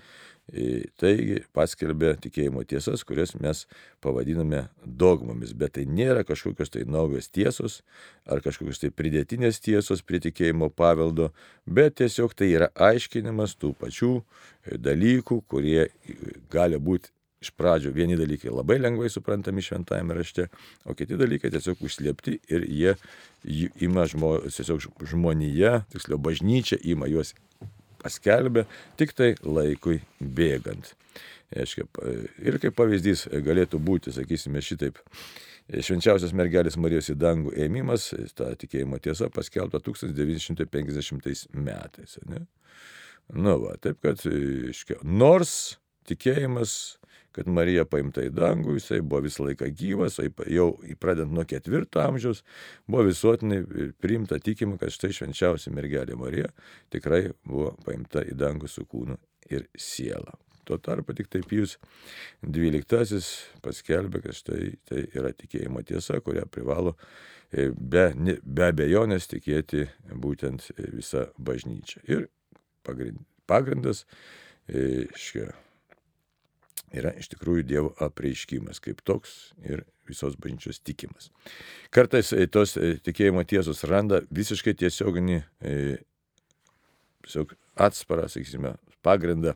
Taigi 0.99 1.45
paskelbė 1.55 2.15
tikėjimo 2.25 2.65
tiesas, 2.67 3.05
kurias 3.07 3.37
mes 3.39 3.63
pavadiname 4.03 4.65
dogmomis, 4.83 5.53
bet 5.55 5.77
tai 5.77 5.85
nėra 5.87 6.25
kažkokios 6.27 6.73
tai 6.75 6.83
naujos 6.91 7.31
tiesos 7.31 7.81
ar 8.27 8.43
kažkokios 8.43 8.83
tai 8.83 8.91
pridėtinės 8.91 9.63
tiesos 9.63 10.03
prie 10.03 10.19
tikėjimo 10.25 10.71
paveldo, 10.75 11.31
bet 11.67 12.01
tiesiog 12.03 12.35
tai 12.35 12.51
yra 12.57 12.71
aiškinimas 12.75 13.55
tų 13.61 13.77
pačių 13.79 14.13
dalykų, 14.75 15.41
kurie 15.47 15.87
gali 16.51 16.83
būti 16.83 17.15
iš 17.41 17.53
pradžių 17.57 17.93
vieni 17.97 18.19
dalykai 18.21 18.53
labai 18.53 18.79
lengvai 18.81 19.09
suprantami 19.13 19.65
šventajame 19.65 20.17
rašte, 20.17 20.49
o 20.85 20.95
kiti 20.97 21.17
dalykai 21.21 21.53
tiesiog 21.53 21.81
užslėpti 21.87 22.37
ir 22.53 22.67
jie 22.69 22.97
ima 23.81 24.05
žmo, 24.11 24.37
tiesiog 24.45 24.85
žmonėje, 25.13 25.81
tiksliau 25.95 26.21
bažnyčia 26.21 26.81
ima 26.93 27.09
juos 27.09 27.33
paskelbė 28.01 28.67
tik 29.01 29.15
tai 29.17 29.35
laikui 29.45 30.01
bėgant. 30.21 30.95
Aiškia, 31.51 31.87
ir 32.47 32.61
kaip 32.63 32.77
pavyzdys 32.79 33.27
galėtų 33.43 33.81
būti, 33.83 34.13
sakysime, 34.15 34.63
šitaip. 34.63 35.01
Švenčiausios 35.71 36.33
mergelės 36.35 36.77
Marijos 36.81 37.13
į 37.13 37.15
dangų 37.19 37.53
ėmimas, 37.63 38.09
ta 38.35 38.49
tikėjimo 38.59 38.99
tiesa 39.03 39.29
paskelbta 39.31 39.79
1950 39.87 41.55
metais. 41.55 42.17
Ne? 42.27 42.41
Nu, 43.31 43.55
va, 43.63 43.77
taip 43.79 44.01
kad, 44.03 44.23
aiškia, 44.27 44.99
nors 45.07 45.79
tikėjimas 46.11 47.00
kad 47.37 47.49
Marija 47.51 47.87
paimta 47.89 48.25
į 48.27 48.33
dangų, 48.35 48.77
jisai 48.79 49.01
buvo 49.05 49.25
visą 49.27 49.47
laiką 49.47 49.71
gyvas, 49.77 50.19
jau 50.51 50.69
pradedant 51.03 51.35
nuo 51.37 51.47
ketvirto 51.49 52.03
amžiaus, 52.03 52.43
buvo 52.91 53.07
visuotinai 53.09 53.63
priimta 54.03 54.41
tikima, 54.43 54.79
kad 54.81 54.93
štai 54.95 55.13
švenčiausia 55.17 55.73
mergelė 55.75 56.19
Marija 56.19 56.51
tikrai 56.93 57.29
buvo 57.47 57.75
paimta 57.87 58.25
į 58.27 58.37
dangų 58.41 58.71
su 58.71 58.87
kūnu 58.89 59.19
ir 59.51 59.67
siela. 59.79 60.35
Tuo 60.69 60.79
tarpu 60.79 61.15
tik 61.17 61.31
taip 61.33 61.51
jūs 61.51 61.79
dvyliktasis 62.45 63.31
paskelbė, 63.65 64.21
kad 64.27 64.37
štai 64.37 64.75
tai 64.87 65.07
yra 65.17 65.33
tikėjimo 65.35 65.83
tiesa, 65.87 66.21
kurią 66.23 66.45
privalo 66.53 66.95
e, 67.51 67.71
be, 67.75 68.11
be 68.45 68.69
abejonės 68.69 69.27
tikėti 69.33 69.87
būtent 70.11 70.69
visa 70.93 71.27
bažnyčia. 71.39 72.05
Ir 72.07 72.29
pagrindas, 73.51 74.05
e, 74.69 75.09
škia, 75.19 75.49
yra 76.97 77.13
iš 77.19 77.31
tikrųjų 77.35 77.65
Dievo 77.69 77.95
apreiškimas 78.03 78.83
kaip 78.83 79.03
toks 79.07 79.53
ir 79.63 79.85
visos 80.11 80.37
bažnyčios 80.41 80.81
tikimas. 80.83 81.31
Kartais 81.95 82.33
e, 82.35 82.47
tos 82.51 82.77
e, 82.77 82.97
tikėjimo 83.05 83.45
tiesos 83.49 83.85
randa 83.89 84.23
visiškai 84.35 84.75
tiesioginį 84.81 85.41
e, 85.41 85.75
tiesiog 87.27 87.55
atsparą, 87.81 88.27
sakysime, 88.29 88.75
pagrindą 89.07 89.55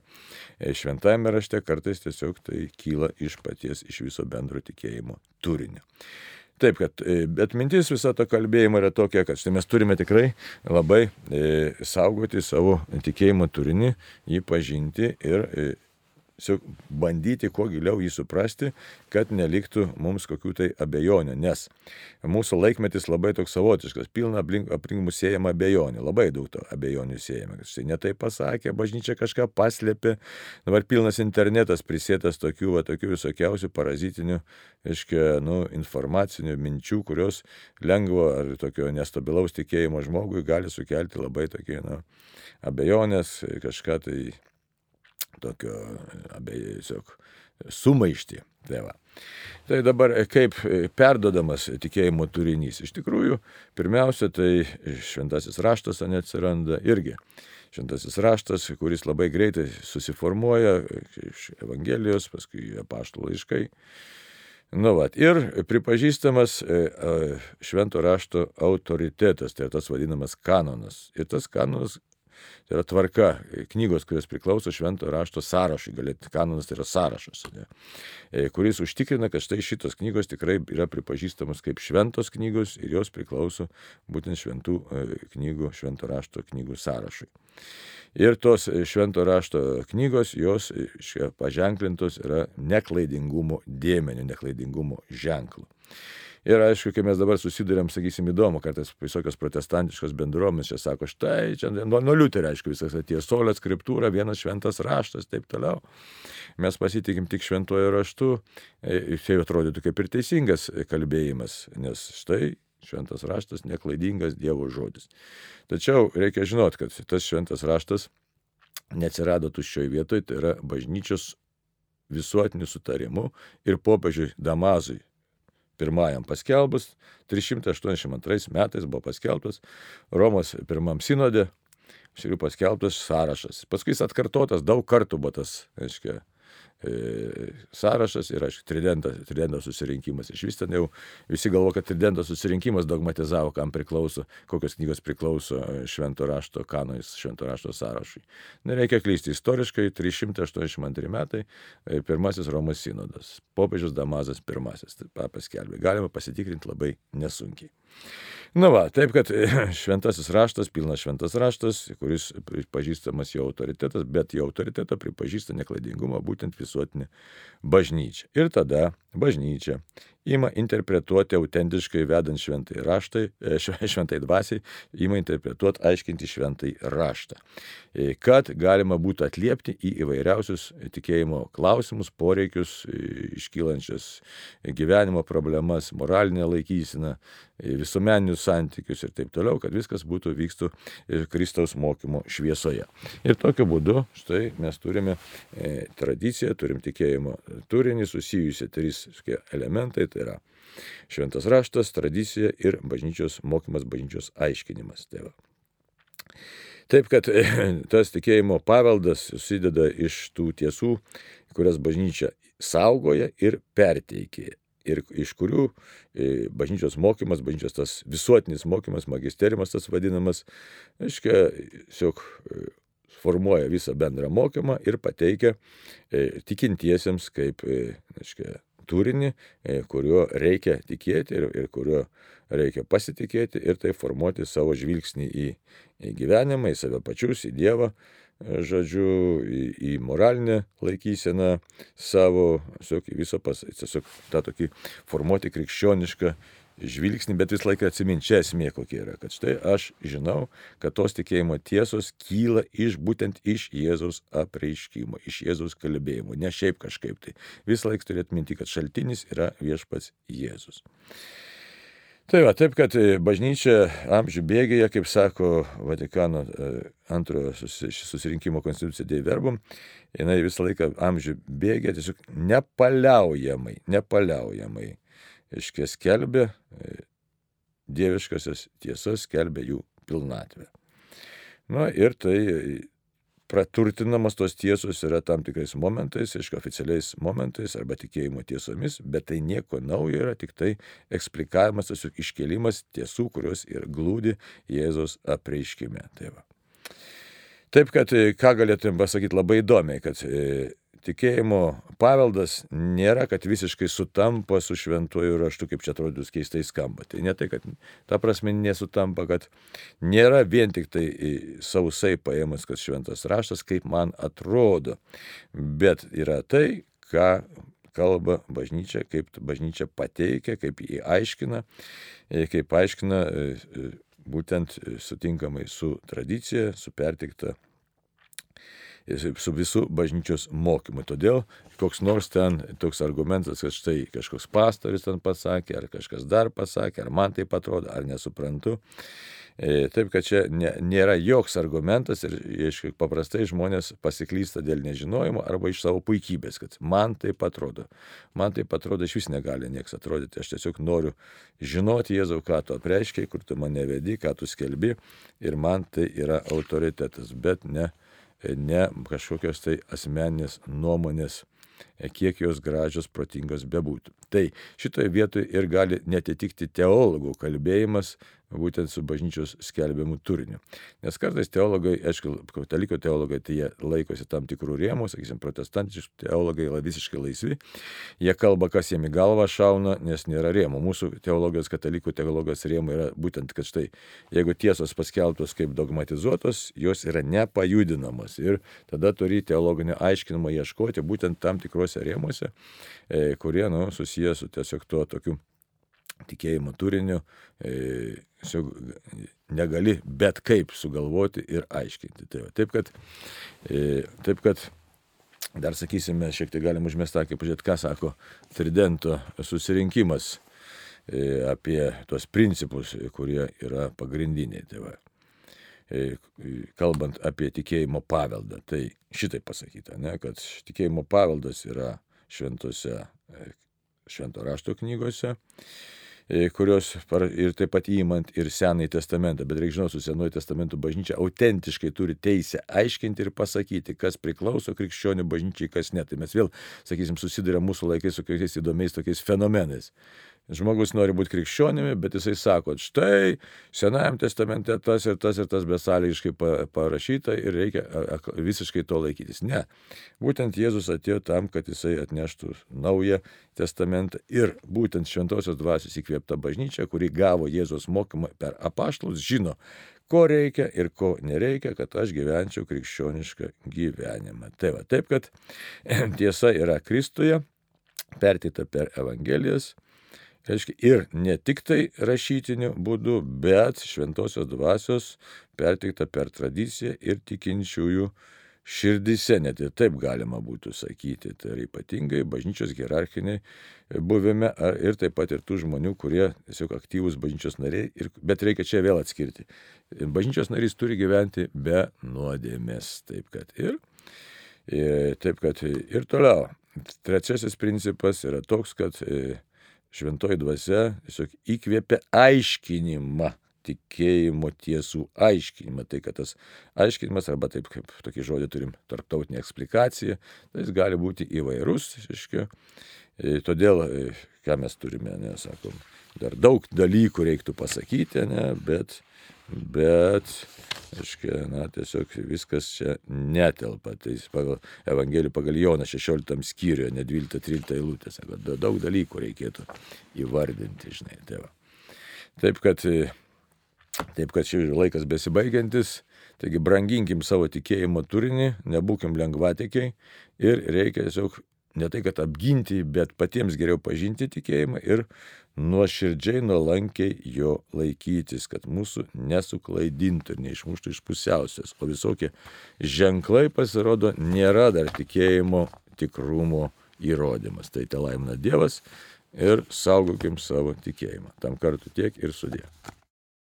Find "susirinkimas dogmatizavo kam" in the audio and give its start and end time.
142.24-143.72